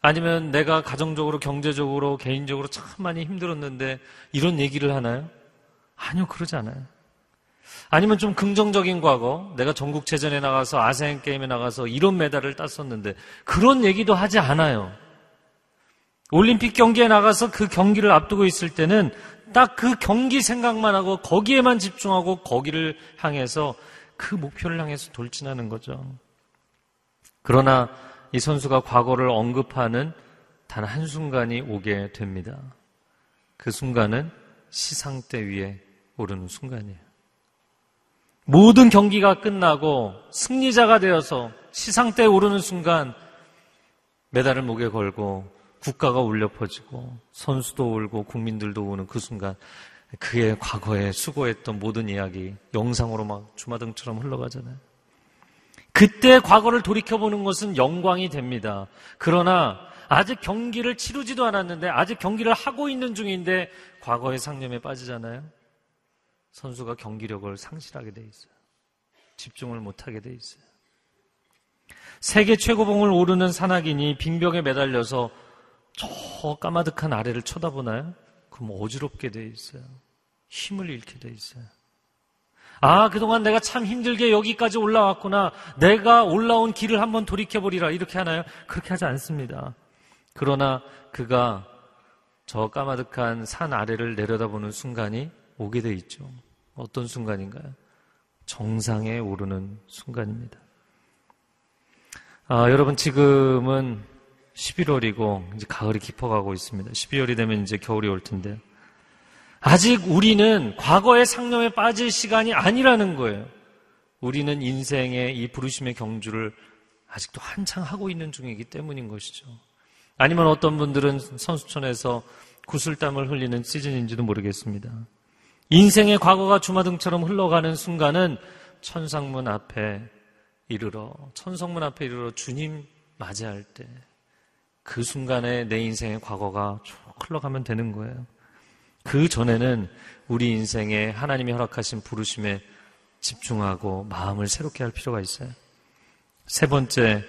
[0.02, 3.98] 아니면 내가 가정적으로, 경제적으로, 개인적으로 참 많이 힘들었는데
[4.32, 5.28] 이런 얘기를 하나요?
[5.96, 6.82] 아니요, 그러지 않아요.
[7.90, 14.14] 아니면 좀 긍정적인 과거, 내가 전국체전에 나가서 아세안 게임에 나가서 이런 메달을 땄었는데 그런 얘기도
[14.14, 14.90] 하지 않아요.
[16.30, 19.12] 올림픽 경기에 나가서 그 경기를 앞두고 있을 때는
[19.52, 23.74] 딱 그 경기 생각만 하고 거기에만 집중하고 거기를 향해서
[24.16, 26.04] 그 목표를 향해서 돌진하는 거죠.
[27.42, 27.88] 그러나
[28.32, 30.12] 이 선수가 과거를 언급하는
[30.66, 32.58] 단 한순간이 오게 됩니다.
[33.56, 34.30] 그 순간은
[34.70, 35.80] 시상대 위에
[36.16, 36.98] 오르는 순간이에요.
[38.44, 43.14] 모든 경기가 끝나고 승리자가 되어서 시상대에 오르는 순간
[44.30, 49.54] 메달을 목에 걸고 국가가 울려 퍼지고 선수도 울고 국민들도 우는 그 순간
[50.18, 54.76] 그의 과거에 수고했던 모든 이야기 영상으로 막 주마등처럼 흘러가잖아요.
[55.92, 58.86] 그때 과거를 돌이켜보는 것은 영광이 됩니다.
[59.18, 65.44] 그러나 아직 경기를 치르지도 않았는데 아직 경기를 하고 있는 중인데 과거의 상념에 빠지잖아요.
[66.52, 68.52] 선수가 경기력을 상실하게 돼 있어요.
[69.36, 70.62] 집중을 못하게 돼 있어요.
[72.20, 75.30] 세계 최고봉을 오르는 산악인이 빙벽에 매달려서
[76.00, 78.14] 저 까마득한 아래를 쳐다보나요?
[78.48, 79.82] 그럼 어지럽게 돼 있어요.
[80.48, 81.62] 힘을 잃게 돼 있어요.
[82.80, 85.52] 아, 그동안 내가 참 힘들게 여기까지 올라왔구나.
[85.78, 87.90] 내가 올라온 길을 한번 돌이켜보리라.
[87.90, 88.42] 이렇게 하나요?
[88.66, 89.74] 그렇게 하지 않습니다.
[90.32, 90.82] 그러나
[91.12, 91.66] 그가
[92.46, 96.30] 저 까마득한 산 아래를 내려다보는 순간이 오게 돼 있죠.
[96.74, 97.74] 어떤 순간인가요?
[98.46, 100.58] 정상에 오르는 순간입니다.
[102.48, 104.09] 아, 여러분 지금은
[104.60, 106.90] 11월이고 이제 가을이 깊어가고 있습니다.
[106.90, 108.58] 12월이 되면 이제 겨울이 올 텐데
[109.60, 113.46] 아직 우리는 과거의 상념에 빠질 시간이 아니라는 거예요.
[114.20, 116.52] 우리는 인생의 이 부르심의 경주를
[117.08, 119.46] 아직도 한창 하고 있는 중이기 때문인 것이죠.
[120.18, 122.22] 아니면 어떤 분들은 선수촌에서
[122.66, 124.90] 구슬땀을 흘리는 시즌인지도 모르겠습니다.
[125.70, 128.36] 인생의 과거가 주마등처럼 흘러가는 순간은
[128.82, 130.02] 천상문 앞에
[130.68, 133.86] 이르러 천성문 앞에 이르러 주님 맞이할 때
[134.82, 138.26] 그 순간에 내 인생의 과거가 쭉 흘러가면 되는 거예요.
[139.04, 139.88] 그 전에는
[140.28, 142.62] 우리 인생에 하나님이 허락하신 부르심에
[143.20, 145.50] 집중하고 마음을 새롭게 할 필요가 있어요.
[146.46, 147.24] 세 번째,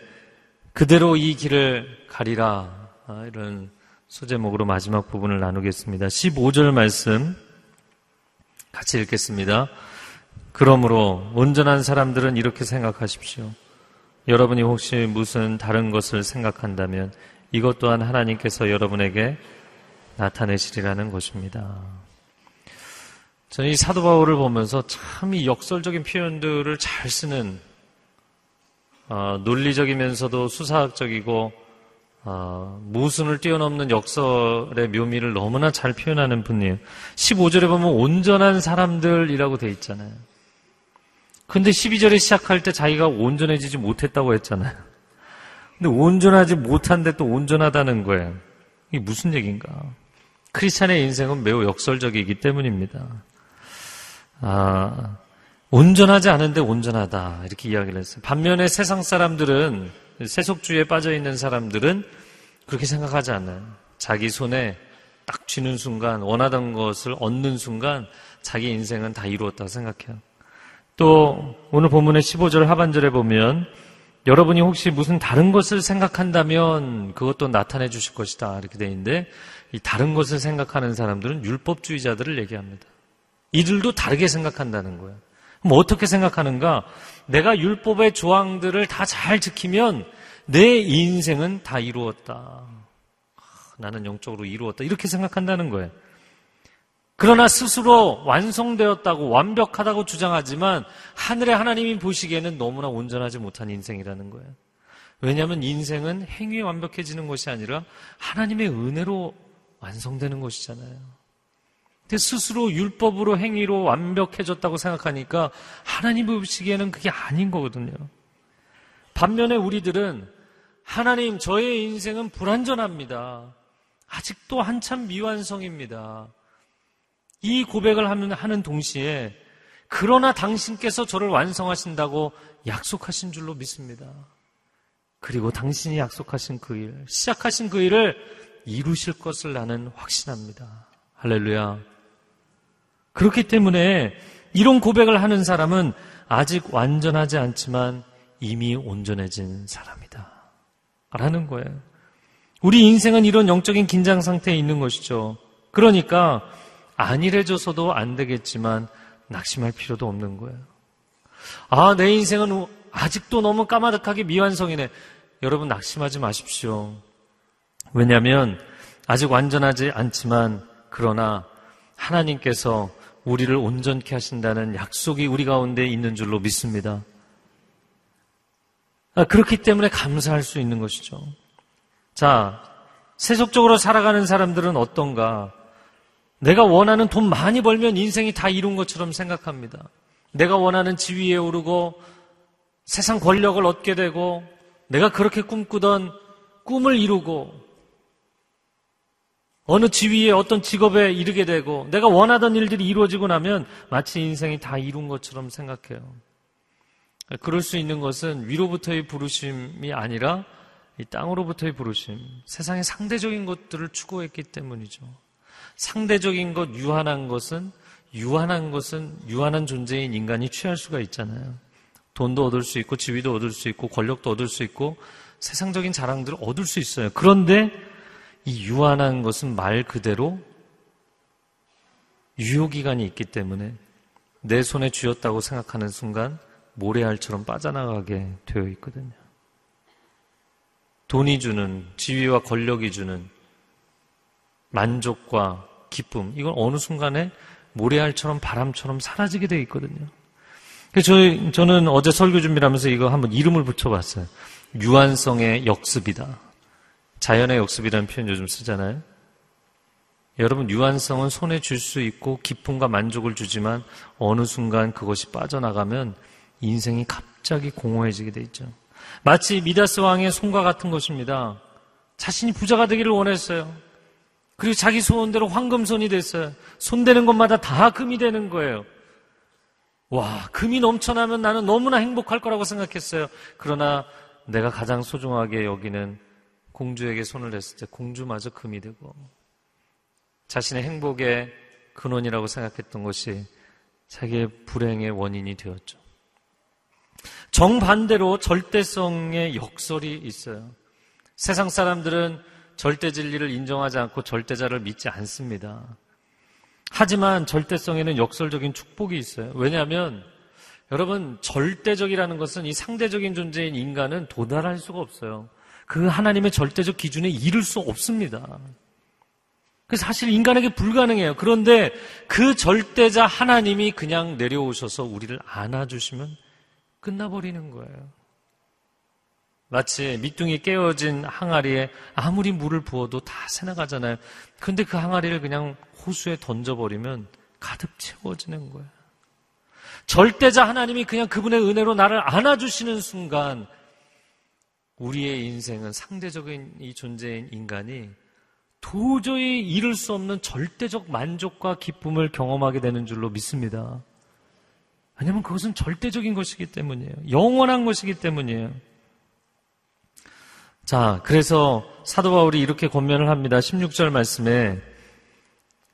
[0.74, 2.90] 그대로 이 길을 가리라.
[3.08, 3.72] 아, 이런
[4.08, 6.08] 소제목으로 마지막 부분을 나누겠습니다.
[6.08, 7.36] 15절 말씀
[8.72, 9.70] 같이 읽겠습니다.
[10.52, 13.52] 그러므로 온전한 사람들은 이렇게 생각하십시오.
[14.28, 17.12] 여러분이 혹시 무슨 다른 것을 생각한다면
[17.52, 19.38] 이것 또한 하나님께서 여러분에게
[20.18, 21.78] 나타내시리라는 것입니다.
[23.50, 27.60] 저는 이 사도 바울을 보면서 참 이 역설적인 표현들을 잘 쓰는
[29.10, 31.52] 어, 논리적이면서도 수사학적이고
[32.24, 36.78] 어, 모순을 뛰어넘는 역설의 묘미를 너무나 잘 표현하는 분이에요.
[37.16, 40.12] 15절에 보면 온전한 사람들이라고 돼 있잖아요.
[41.48, 44.91] 근데 12절에 시작할 때 자기가 온전해지지 못했다고 했잖아요.
[45.82, 48.36] 근데 온전하지 못한데 또 온전하다는 거예요.
[48.92, 49.68] 이게 무슨 얘기인가?
[50.52, 53.04] 크리스찬의 인생은 매우 역설적이기 때문입니다.
[54.42, 55.18] 아,
[55.72, 57.46] 온전하지 않은데 온전하다.
[57.48, 58.22] 이렇게 이야기를 했어요.
[58.22, 59.90] 반면에 세상 사람들은,
[60.24, 62.04] 세속주의에 빠져 있는 사람들은
[62.68, 63.64] 그렇게 생각하지 않아요.
[63.98, 64.78] 자기 손에
[65.26, 68.06] 딱 쥐는 순간, 원하던 것을 얻는 순간,
[68.44, 70.20] 자기 인생은 다 이루었다고 생각해요.
[70.96, 73.66] 또 오늘 본문의 15절 하반절에 보면
[74.28, 78.60] 여러분이 혹시 무슨 다른 것을 생각한다면 그것도 나타내 주실 것이다.
[78.60, 79.28] 이렇게 돼 있는데
[79.72, 82.86] 이 다른 것을 생각하는 사람들은 율법주의자들을 얘기합니다.
[83.52, 85.18] 이들도 다르게 생각한다는 거예요.
[85.62, 86.86] 그럼 어떻게 생각하는가?
[87.26, 90.06] 내가 율법의 조항들을 다 잘 지키면
[90.46, 92.66] 내 인생은 다 이루었다.
[93.78, 94.84] 나는 영적으로 이루었다.
[94.84, 95.90] 이렇게 생각한다는 거예요.
[97.22, 104.48] 그러나 스스로 완성되었다고 완벽하다고 주장하지만 하늘의 하나님이 보시기에는 너무나 온전하지 못한 인생이라는 거예요.
[105.20, 107.84] 왜냐하면 인생은 행위에 완벽해지는 것이 아니라
[108.18, 109.36] 하나님의 은혜로
[109.82, 110.98] 완성되는 것이잖아요.
[112.02, 115.52] 근데 스스로 율법으로 행위로 완벽해졌다고 생각하니까
[115.84, 117.94] 하나님 보시기에는 그게 아닌 거거든요.
[119.14, 120.28] 반면에 우리들은
[120.84, 123.54] 하나님 저의 인생은 불완전합니다.
[124.08, 126.30] 아직도 한참 미완성입니다.
[127.42, 129.36] 이 고백을 하는 동시에
[129.88, 132.32] 그러나 당신께서 저를 완성하신다고
[132.68, 134.06] 약속하신 줄로 믿습니다.
[135.20, 138.16] 그리고 당신이 약속하신 그 일, 시작하신 그 일을
[138.66, 140.88] 이루실 것을 나는 확신합니다.
[141.16, 141.80] 할렐루야.
[143.14, 144.14] 그렇기 때문에
[144.54, 145.94] 이런 고백을 하는 사람은
[146.28, 148.04] 아직 완전하지 않지만
[148.40, 150.32] 이미 온전해진 사람이다.
[151.12, 151.82] 라는 거예요.
[152.62, 155.38] 우리 인생은 이런 영적인 긴장 상태에 있는 것이죠.
[155.72, 156.44] 그러니까
[157.02, 158.88] 안일해져서도 안 되겠지만
[159.28, 160.58] 낙심할 필요도 없는 거예요.
[161.70, 164.90] 아, 내 인생은 아직도 너무 까마득하게 미완성이네.
[165.44, 166.94] 여러분 낙심하지 마십시오.
[167.94, 168.60] 왜냐하면
[169.08, 171.46] 아직 완전하지 않지만 그러나
[171.96, 172.90] 하나님께서
[173.24, 177.04] 우리를 온전케 하신다는 약속이 우리 가운데 있는 줄로 믿습니다.
[179.14, 181.22] 아, 그렇기 때문에 감사할 수 있는 것이죠.
[182.14, 182.64] 자,
[183.18, 185.54] 세속적으로 살아가는 사람들은 어떤가?
[186.42, 189.90] 내가 원하는 돈 많이 벌면 인생이 다 이룬 것처럼 생각합니다.
[190.32, 192.02] 내가 원하는 지위에 오르고
[192.86, 194.44] 세상 권력을 얻게 되고
[194.88, 196.12] 내가 그렇게 꿈꾸던
[196.66, 197.54] 꿈을 이루고
[199.66, 205.08] 어느 지위에 어떤 직업에 이르게 되고 내가 원하던 일들이 이루어지고 나면 마치 인생이 다 이룬
[205.08, 206.16] 것처럼 생각해요.
[207.40, 210.44] 그럴 수 있는 것은 위로부터의 부르심이 아니라
[210.98, 215.06] 이 땅으로부터의 부르심, 세상의 상대적인 것들을 추구했기 때문이죠.
[215.82, 217.72] 상대적인 것, 유한한 것은
[218.14, 221.56] 유한한 것은 유한한 존재인 인간이 취할 수가 있잖아요.
[222.14, 224.96] 돈도 얻을 수 있고 지위도 얻을 수 있고 권력도 얻을 수 있고
[225.40, 227.10] 세상적인 자랑들을 얻을 수 있어요.
[227.16, 227.72] 그런데
[228.46, 230.40] 이 유한한 것은 말 그대로
[232.38, 233.74] 유효기간이 있기 때문에
[234.42, 236.38] 내 손에 쥐었다고 생각하는 순간
[236.76, 239.14] 모래알처럼 빠져나가게 되어 있거든요.
[241.08, 243.28] 돈이 주는 지위와 권력이 주는
[244.70, 247.30] 만족과 기쁨 이건 어느 순간에
[247.74, 250.08] 모래알처럼 바람처럼 사라지게 되어 있거든요.
[251.04, 254.26] 저, 저는 어제 설교 준비를 하면서 이거 한번 이름을 붙여봤어요.
[254.82, 256.40] 유한성의 역습이다.
[257.20, 259.02] 자연의 역습이라는 표현 요즘 쓰잖아요.
[260.40, 263.84] 여러분, 유한성은 손에 줄 수 있고 기쁨과 만족을 주지만
[264.18, 266.16] 어느 순간 그것이 빠져나가면
[266.62, 268.66] 인생이 갑자기 공허해지게 돼 있죠.
[269.24, 271.60] 마치 미다스 왕의 손과 같은 것입니다.
[272.18, 273.72] 자신이 부자가 되기를 원했어요.
[274.62, 276.54] 그리고 자기 소원대로 황금손이 됐어요.
[276.78, 278.86] 손대는 것마다 다 금이 되는 거예요.
[280.10, 283.26] 와, 금이 넘쳐나면 나는 너무나 행복할 거라고 생각했어요.
[283.58, 284.06] 그러나
[284.46, 286.20] 내가 가장 소중하게 여기는
[286.74, 289.16] 공주에게 손을 댔을 때 공주마저 금이 되고
[290.48, 291.52] 자신의 행복의
[291.96, 293.44] 근원이라고 생각했던 것이
[294.10, 295.98] 자기의 불행의 원인이 되었죠.
[297.50, 300.70] 정반대로 절대성의 역설이 있어요.
[301.36, 305.84] 세상 사람들은 절대 진리를 인정하지 않고 절대자를 믿지 않습니다.
[306.92, 309.52] 하지만 절대성에는 역설적인 축복이 있어요.
[309.56, 310.24] 왜냐하면
[310.92, 315.50] 여러분 절대적이라는 것은 이 상대적인 존재인 인간은 도달할 수가 없어요.
[315.86, 318.60] 그 하나님의 절대적 기준에 이를 수 없습니다.
[319.88, 321.36] 그래서 사실 인간에게 불가능해요.
[321.36, 321.92] 그런데
[322.28, 326.30] 그 절대자 하나님이 그냥 내려오셔서 우리를 안아주시면
[327.00, 328.21] 끝나버리는 거예요.
[329.72, 334.18] 마치 밑둥이 깨어진 항아리에 아무리 물을 부어도 다 새나가잖아요.
[334.60, 338.86] 근데 그 항아리를 그냥 호수에 던져버리면 가득 채워지는 거예요.
[340.08, 343.66] 절대자 하나님이 그냥 그분의 은혜로 나를 안아주시는 순간
[344.98, 348.10] 우리의 인생은 상대적인 이 존재인 인간이
[348.82, 354.04] 도저히 이룰 수 없는 절대적 만족과 기쁨을 경험하게 되는 줄로 믿습니다.
[355.18, 357.14] 왜냐하면 그것은 절대적인 것이기 때문이에요.
[357.30, 358.91] 영원한 것이기 때문이에요.
[360.92, 363.60] 자, 그래서 사도 바울이 이렇게 권면을 합니다.
[363.60, 364.82] 16절 말씀에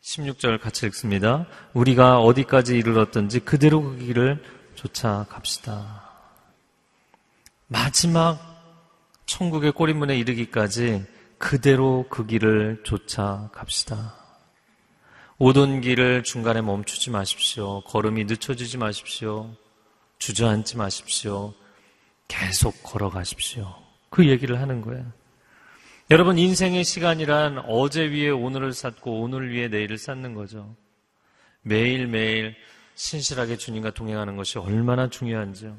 [0.01, 1.45] 16절 같이 읽습니다.
[1.75, 6.03] 우리가 어디까지 이르렀든지 그대로 그 길을 쫓아갑시다.
[7.67, 8.39] 마지막
[9.27, 11.05] 천국의 꼬리문에 이르기까지
[11.37, 14.15] 그대로 그 길을 쫓아갑시다.
[15.37, 17.81] 오던 길을 중간에 멈추지 마십시오.
[17.81, 19.51] 걸음이 늦춰지지 마십시오.
[20.17, 21.53] 주저앉지 마십시오.
[22.27, 23.86] 계속 걸어가십시오.
[24.09, 25.05] 그 얘기를 하는 거예요.
[26.09, 30.75] 여러분, 인생의 시간이란 어제 위에 오늘을 쌓고 오늘 위에 내일을 쌓는 거죠.
[31.63, 32.55] 매일매일
[32.95, 35.77] 신실하게 주님과 동행하는 것이 얼마나 중요한지요.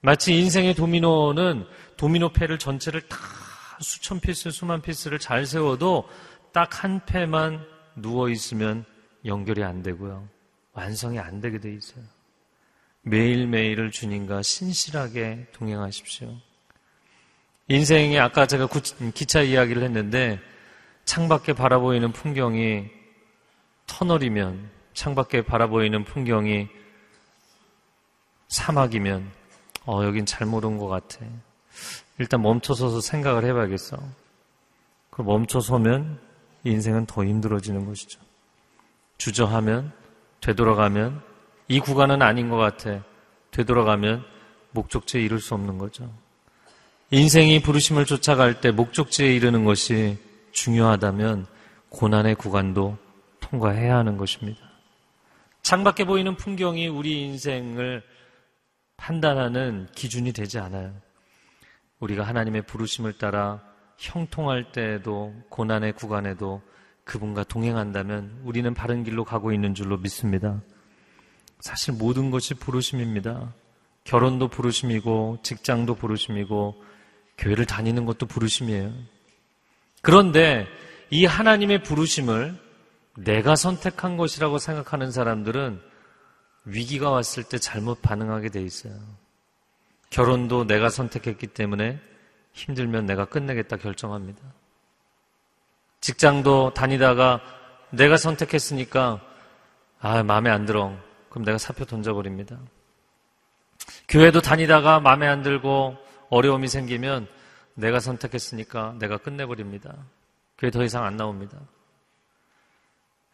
[0.00, 3.16] 마치 인생의 도미노는 도미노 패를 전체를 다
[3.80, 6.08] 수천 piece, 수만 piece를 잘 세워도
[6.52, 8.84] 딱 한 패만 누워 있으면
[9.24, 10.28] 연결이 안 되고요.
[10.72, 12.04] 완성이 안 되게 돼 있어요.
[13.02, 16.34] 매일매일을 주님과 신실하게 동행하십시오.
[17.72, 18.68] 인생에 아까 제가
[19.14, 20.38] 기차 이야기를 했는데
[21.06, 22.84] 창밖에 바라보이는 풍경이
[23.86, 26.68] 터널이면 창밖에 바라보이는 풍경이
[28.48, 29.30] 사막이면
[29.86, 31.24] 어 여긴 잘못 온 것 같아.
[32.18, 33.96] 일단 멈춰서서 생각을 해봐야겠어.
[35.08, 36.20] 그 멈춰서면
[36.64, 38.20] 인생은 더 힘들어지는 것이죠.
[39.16, 39.92] 주저하면,
[40.42, 41.22] 되돌아가면,
[41.68, 43.02] 이 구간은 아닌 것 같아.
[43.50, 44.24] 되돌아가면
[44.72, 46.12] 목적지에 이룰 수 없는 거죠.
[47.14, 50.16] 인생이 부르심을 쫓아갈 때 목적지에 이르는 것이
[50.52, 51.46] 중요하다면
[51.90, 52.96] 고난의 구간도
[53.38, 54.58] 통과해야 하는 것입니다.
[55.60, 58.02] 창밖에 보이는 풍경이 우리 인생을
[58.96, 60.94] 판단하는 기준이 되지 않아요.
[62.00, 63.60] 우리가 하나님의 부르심을 따라
[63.98, 66.62] 형통할 때에도 고난의 구간에도
[67.04, 70.62] 그분과 동행한다면 우리는 바른 길로 가고 있는 줄로 믿습니다.
[71.60, 73.52] 사실 모든 것이 부르심입니다.
[74.04, 76.91] 결혼도 부르심이고 직장도 부르심이고
[77.42, 78.92] 교회를 다니는 것도 부르심이에요.
[80.00, 80.66] 그런데
[81.10, 82.56] 이 하나님의 부르심을
[83.16, 85.80] 내가 선택한 것이라고 생각하는 사람들은
[86.64, 88.94] 위기가 왔을 때 잘못 반응하게 돼 있어요.
[90.10, 91.98] 결혼도 내가 선택했기 때문에
[92.52, 94.40] 힘들면 내가 끝내겠다 결정합니다.
[96.00, 97.40] 직장도 다니다가
[97.90, 99.20] 내가 선택했으니까
[100.00, 100.96] 아, 마음에 안 들어.
[101.28, 102.58] 그럼 내가 사표 던져버립니다.
[104.08, 105.96] 교회도 다니다가 마음에 안 들고
[106.32, 107.28] 어려움이 생기면
[107.74, 109.94] 내가 선택했으니까 내가 끝내버립니다.
[110.56, 111.58] 교회 더 이상 안 나옵니다.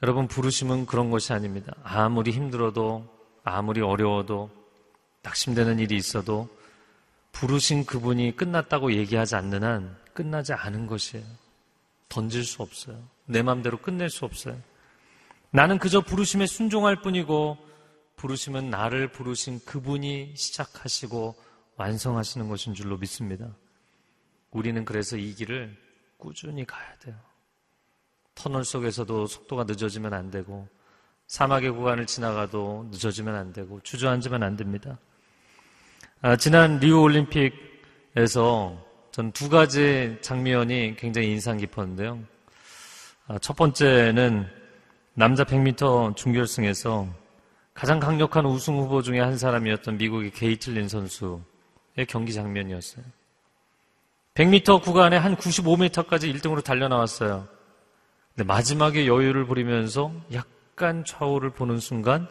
[0.03, 1.73] 여러분, 부르심은 그런 것이 아닙니다.
[1.85, 3.09] 아무리 힘들어도,
[3.45, 4.51] 아무리 어려워도,
[5.23, 6.49] 낙심되는 일이 있어도,
[7.31, 11.25] 부르신 그분이 끝났다고 얘기하지 않는 한 끝나지 않은 것이에요.
[12.09, 13.01] 던질 수 없어요.
[13.27, 14.57] 내 마음대로 끝낼 수 없어요.
[15.53, 17.59] 나는 그저 부르심에 순종할 뿐이고,
[18.17, 21.48] 부르심은 나를 부르신 그분이 시작하시고
[21.79, 23.49] 완성하시는 것인 줄로 믿습니다.
[24.51, 25.75] 우리는 그래서 이 길을
[26.17, 27.15] 꾸준히 가야 돼요.
[28.35, 30.69] 터널 속에서도 속도가 늦어지면 안 되고
[31.29, 34.99] 사막의 구간을 지나가도 늦어지면 안 되고 주저앉으면 안 됩니다.
[36.21, 42.21] 아, 지난 리우 올림픽에서 전 두 가지 장면이 굉장히 인상 깊었는데요.
[43.27, 44.47] 아, 첫 번째는
[45.15, 47.09] 남자 100m 중결승에서
[47.75, 51.41] 가장 강력한 우승 후보 중에 한 사람이었던 미국의 게이틀린 선수의
[52.05, 53.05] 경기 장면이었어요.
[54.35, 57.49] 100m 구간에 한 95m까지 1등으로 달려나왔어요.
[58.35, 62.29] 근데 마지막에 여유를 부리면서 약간 좌우를 보는 순간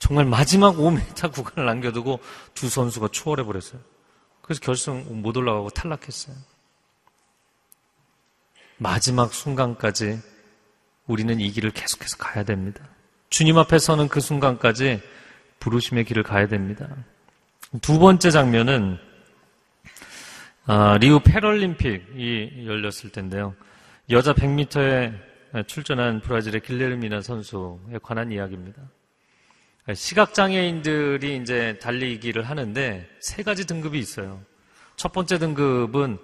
[0.00, 2.18] 정말 마지막 5m 구간을 남겨두고
[2.54, 3.80] 두 선수가 추월해 버렸어요.
[4.42, 6.36] 그래서 결승 못 올라가고 탈락했어요.
[8.76, 10.18] 마지막 순간까지
[11.06, 12.84] 우리는 이 길을 계속해서 가야 됩니다.
[13.30, 15.00] 주님 앞에 서는 그 순간까지
[15.60, 16.88] 부르심의 길을 가야 됩니다.
[17.82, 18.98] 두 번째 장면은
[20.66, 23.54] 아, 리우 패럴림픽이 열렸을 텐데요.
[24.10, 25.12] 여자 100m에
[25.66, 28.80] 출전한 브라질의 길레르미나 선수에 관한 이야기입니다.
[29.92, 34.40] 시각장애인들이 이제 달리기를 하는데 세 가지 등급이 있어요.
[34.96, 36.18] 첫 번째 등급은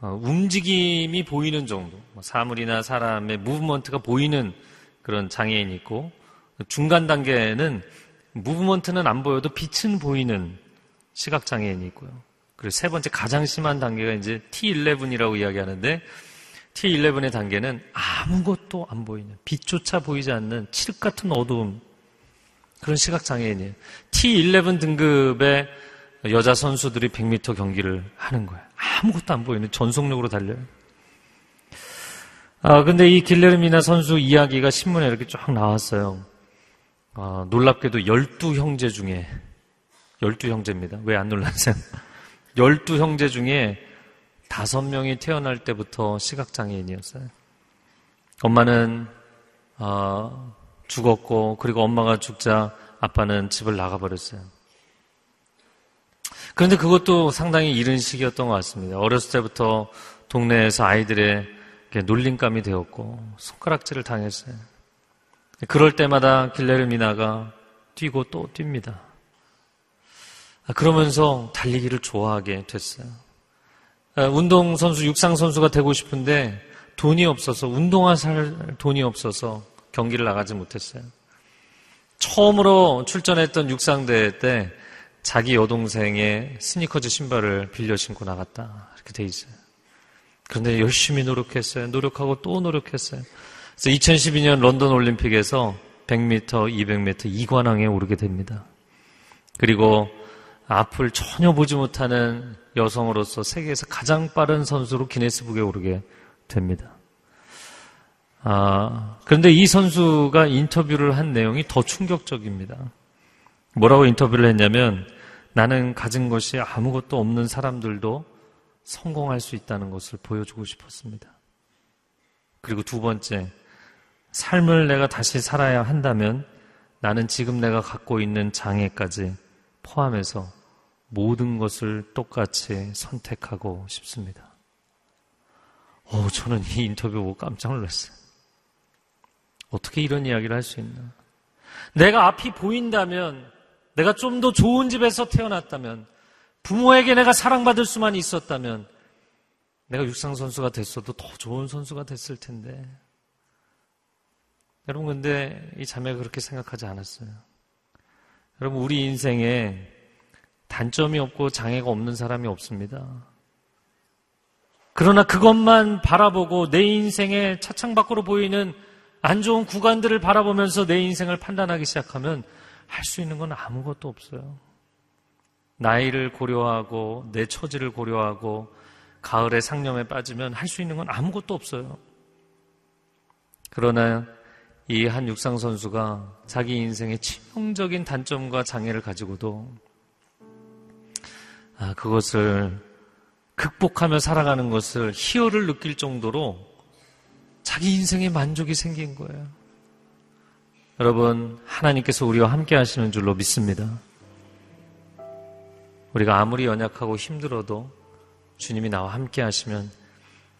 [0.00, 4.52] 어, 움직임이 보이는 정도, 뭐 사물이나 사람의 무브먼트가 보이는
[5.02, 6.10] 그런 장애인이 있고
[6.68, 7.82] 중간 단계는
[8.32, 10.58] 무브먼트는 안 보여도 빛은 보이는
[11.14, 12.10] 시각장애인이 있고요.
[12.56, 16.00] 그리고 세 번째 가장 심한 단계가 이제 T11이라고 이야기하는데
[16.74, 21.80] T11의 단계는 아무것도 안 보이는 빛조차 보이지 않는 칠흑 같은 어두움
[22.80, 23.72] 그런 시각 장애인이에요.
[24.10, 25.68] T11 등급의
[26.30, 28.62] 여자 선수들이 100m 경기를 하는 거예요.
[28.76, 30.58] 아무것도 안 보이는 전속력으로 달려요.
[32.60, 36.24] 아, 근데 이 길레르미나 선수 이야기가 신문에 이렇게 쫙 나왔어요.
[37.14, 39.26] 아, 놀랍게도 12형제 중에
[40.22, 41.04] 12형제입니다.
[41.04, 41.74] 왜 안 놀라세요?
[42.56, 43.78] 열두 형제 중에
[44.48, 47.28] 다섯 명이 태어날 때부터 시각장애인이었어요.
[48.42, 49.06] 엄마는
[49.78, 50.54] 어,
[50.86, 54.40] 죽었고 그리고 엄마가 죽자 아빠는 집을 나가버렸어요.
[56.54, 58.98] 그런데 그것도 상당히 이른 시기였던 것 같습니다.
[58.98, 59.88] 어렸을 때부터
[60.28, 61.48] 동네에서 아이들의
[62.04, 64.54] 놀림감이 되었고 손가락질을 당했어요.
[65.68, 67.52] 그럴 때마다 길레르 미나가
[67.94, 69.11] 뛰고 또 뜁니다.
[70.66, 73.06] 아, 그러면서 달리기를 좋아하게 됐어요.
[74.14, 76.60] 아, 운동선수, 육상선수가 되고 싶은데
[76.96, 81.02] 돈이 없어서, 운동화 살 돈이 없어서 경기를 나가지 못했어요.
[82.18, 84.70] 처음으로 출전했던 육상대회 때
[85.22, 88.90] 자기 여동생의 스니커즈 신발을 빌려 신고 나갔다.
[88.94, 89.52] 이렇게 돼 있어요.
[90.48, 91.88] 그런데 열심히 노력했어요.
[91.88, 93.22] 노력하고 또 노력했어요.
[93.76, 95.74] 그래서 2012년 런던 올림픽에서
[96.06, 98.64] 100m, 200m 이관왕에 오르게 됩니다.
[99.58, 100.08] 그리고
[100.72, 106.02] 앞을 전혀 보지 못하는 여성으로서 세계에서 가장 빠른 선수로 기네스북에 오르게
[106.48, 106.92] 됩니다.
[108.42, 112.76] 아, 그런데 이 선수가 인터뷰를 한 내용이 더 충격적입니다.
[113.76, 115.06] 뭐라고 인터뷰를 했냐면
[115.52, 118.24] 나는 가진 것이 아무것도 없는 사람들도
[118.84, 121.28] 성공할 수 있다는 것을 보여주고 싶었습니다.
[122.62, 123.48] 그리고 두 번째,
[124.32, 126.46] 삶을 내가 다시 살아야 한다면
[127.00, 129.34] 나는 지금 내가 갖고 있는 장애까지
[129.82, 130.61] 포함해서
[131.14, 134.50] 모든 것을 똑같이 선택하고 싶습니다.
[136.10, 138.16] 오, 저는 이 인터뷰 보고 깜짝 놀랐어요.
[139.68, 141.12] 어떻게 이런 이야기를 할 수 있나?
[141.94, 143.50] 내가 앞이 보인다면,
[143.94, 146.06] 내가 좀 더 좋은 집에서 태어났다면,
[146.62, 148.88] 부모에게 내가 사랑받을 수만 있었다면,
[149.88, 152.88] 내가 육상 선수가 됐어도 더 좋은 선수가 됐을 텐데,
[154.88, 157.28] 여러분, 근데 이 자매가 그렇게 생각하지 않았어요.
[158.62, 159.91] 여러분, 우리 인생에
[160.72, 163.26] 단점이 없고 장애가 없는 사람이 없습니다.
[164.94, 168.72] 그러나 그것만 바라보고 내 인생의 차창 밖으로 보이는
[169.20, 172.42] 안 좋은 구간들을 바라보면서 내 인생을 판단하기 시작하면
[172.86, 174.58] 할 수 있는 건 아무것도 없어요.
[175.76, 178.68] 나이를 고려하고 내 처지를 고려하고
[179.22, 181.98] 가을의 상념에 빠지면 할 수 있는 건 아무것도 없어요.
[183.70, 184.26] 그러나
[184.88, 189.91] 이 한 육상 선수가 자기 인생의 치명적인 단점과 장애를 가지고도 아,
[191.96, 192.78] 그것을
[193.56, 196.58] 극복하며 살아가는 것을 희열을 느낄 정도로
[197.62, 199.46] 자기 인생에 만족이 생긴 거예요.
[201.00, 203.98] 여러분, 하나님께서 우리와 함께 하시는 줄로 믿습니다.
[206.12, 207.90] 우리가 아무리 연약하고 힘들어도
[208.58, 209.90] 주님이 나와 함께 하시면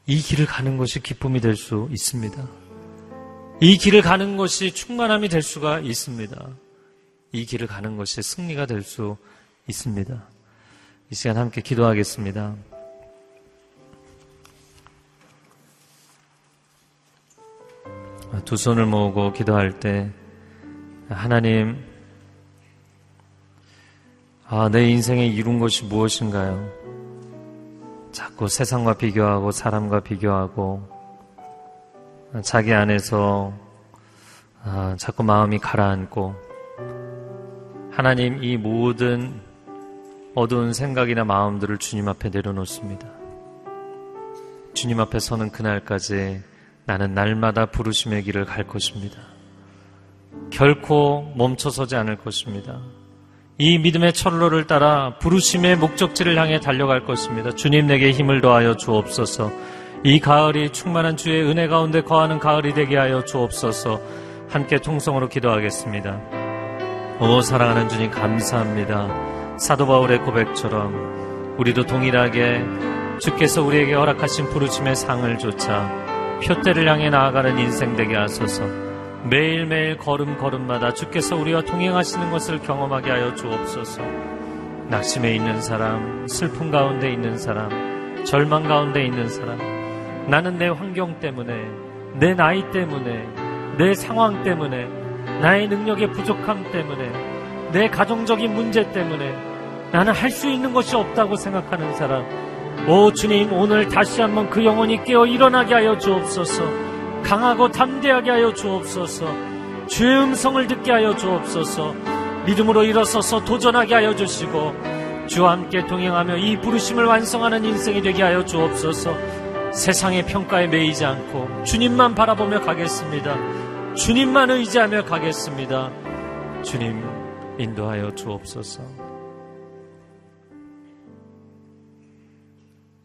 [0.06, 2.48] 이 길을 가는 것이 기쁨이 될 수 있습니다.
[3.60, 6.48] 이 길을 가는 것이 충만함이 될 수가 있습니다.
[7.32, 9.16] 이 길을 가는 것이 승리가 될 수
[9.68, 10.31] 있습니다.
[11.12, 12.54] 이 시간 함께 기도하겠습니다.
[18.46, 20.10] 두 손을 모으고 기도할 때
[21.10, 21.84] 하나님
[24.46, 26.66] 아, 내 인생에 이룬 것이 무엇인가요?
[28.10, 30.82] 자꾸 세상과 비교하고 사람과 비교하고
[32.42, 33.52] 자기 안에서
[34.64, 36.34] 아, 자꾸 마음이 가라앉고
[37.90, 39.51] 하나님 이 모든
[40.34, 43.06] 어두운 생각이나 마음들을 주님 앞에 내려놓습니다.
[44.74, 46.40] 주님 앞에 서는 그날까지
[46.84, 49.18] 나는 날마다 부르심의 길을 갈 것입니다.
[50.50, 52.80] 결코 멈춰서지 않을 것입니다.
[53.58, 57.54] 이 믿음의 철로를 따라 부르심의 목적지를 향해 달려갈 것입니다.
[57.54, 59.52] 주님 내게 힘을 더하여 주옵소서.
[60.04, 64.00] 이 가을이 충만한 주의 은혜 가운데 거하는 가을이 되게 하여 주옵소서.
[64.48, 66.20] 함께 통성으로 기도하겠습니다.
[67.20, 69.31] 오 사랑하는 주님 감사합니다.
[69.58, 72.64] 사도 바울의 고백처럼 우리도 동일하게
[73.20, 75.88] 주께서 우리에게 허락하신 부르심의 상을 조차
[76.44, 78.64] 표대를 향해 나아가는 인생 되게 하소서.
[79.24, 84.02] 매일매일 걸음걸음마다 주께서 우리와 동행하시는 것을 경험하게 하여 주옵소서.
[84.88, 89.58] 낙심에 있는 사람, 슬픔 가운데 있는 사람, 절망 가운데 있는 사람,
[90.28, 91.54] 나는 내 환경 때문에,
[92.14, 93.28] 내 나이 때문에,
[93.78, 94.86] 내 상황 때문에,
[95.40, 97.31] 나의 능력의 부족함 때문에,
[97.72, 99.34] 내 가정적인 문제 때문에
[99.92, 102.24] 나는 할 수 있는 것이 없다고 생각하는 사람,
[102.88, 106.64] 오 주님 오늘 다시 한번 그 영혼이 깨어 일어나게 하여 주옵소서.
[107.22, 109.26] 강하고 담대하게 하여 주옵소서.
[109.86, 111.94] 주의 음성을 듣게 하여 주옵소서.
[112.46, 114.74] 믿음으로 일어서서 도전하게 하여 주시고
[115.28, 119.14] 주와 함께 동행하며 이 부르심을 완성하는 인생이 되게 하여 주옵소서.
[119.72, 123.94] 세상의 평가에 매이지 않고 주님만 바라보며 가겠습니다.
[123.94, 125.90] 주님만 의지하며 가겠습니다.
[126.64, 127.21] 주님
[127.62, 128.82] 인도하여 주옵소서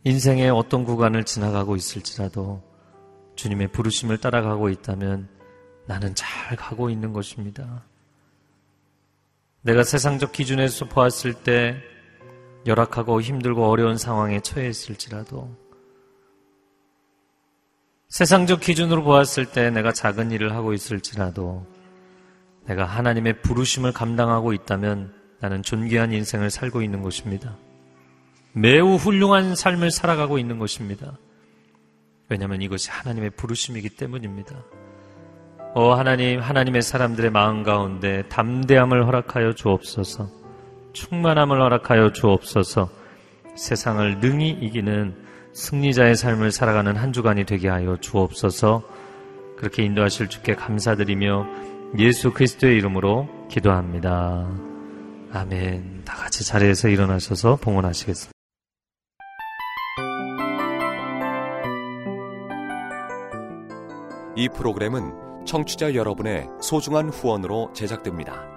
[0.03, 2.63] 인생의 어떤 구간을 지나가고 있을지라도
[3.35, 5.27] 주님의 부르심을 따라가고 있다면
[5.85, 7.83] 나는 잘 가고 있는 것입니다.
[9.61, 11.75] 내가 세상적 기준에서 보았을 때
[12.65, 15.53] 열악하고 힘들고 어려운 상황에 처해 있을지라도
[18.09, 21.65] 세상적 기준으로 보았을 때 내가 작은 일을 하고 있을지라도
[22.67, 27.55] 내가 하나님의 부르심을 감당하고 있다면 나는 존귀한 인생을 살고 있는 것입니다.
[28.53, 31.17] 매우 훌륭한 삶을 살아가고 있는 것입니다.
[32.29, 34.55] 왜냐하면 이것이 하나님의 부르심이기 때문입니다.
[35.73, 40.29] 어 하나님, 하나님의 사람들의 마음 가운데 담대함을 허락하여 주옵소서.
[40.93, 42.89] 충만함을 허락하여 주옵소서.
[43.55, 45.15] 세상을 능히 이기는
[45.53, 48.83] 승리자의 삶을 살아가는 한 주간이 되게 하여 주옵소서.
[49.57, 51.47] 그렇게 인도하실 주께 감사드리며
[51.97, 54.47] 예수 그리스도의 이름으로 기도합니다.
[55.31, 56.03] 아멘.
[56.05, 58.31] 다 같이 자리에서 일어나셔서 봉헌하시겠습니다.
[64.35, 68.56] 이 프로그램은 청취자 여러분의 소중한 후원으로 제작됩니다.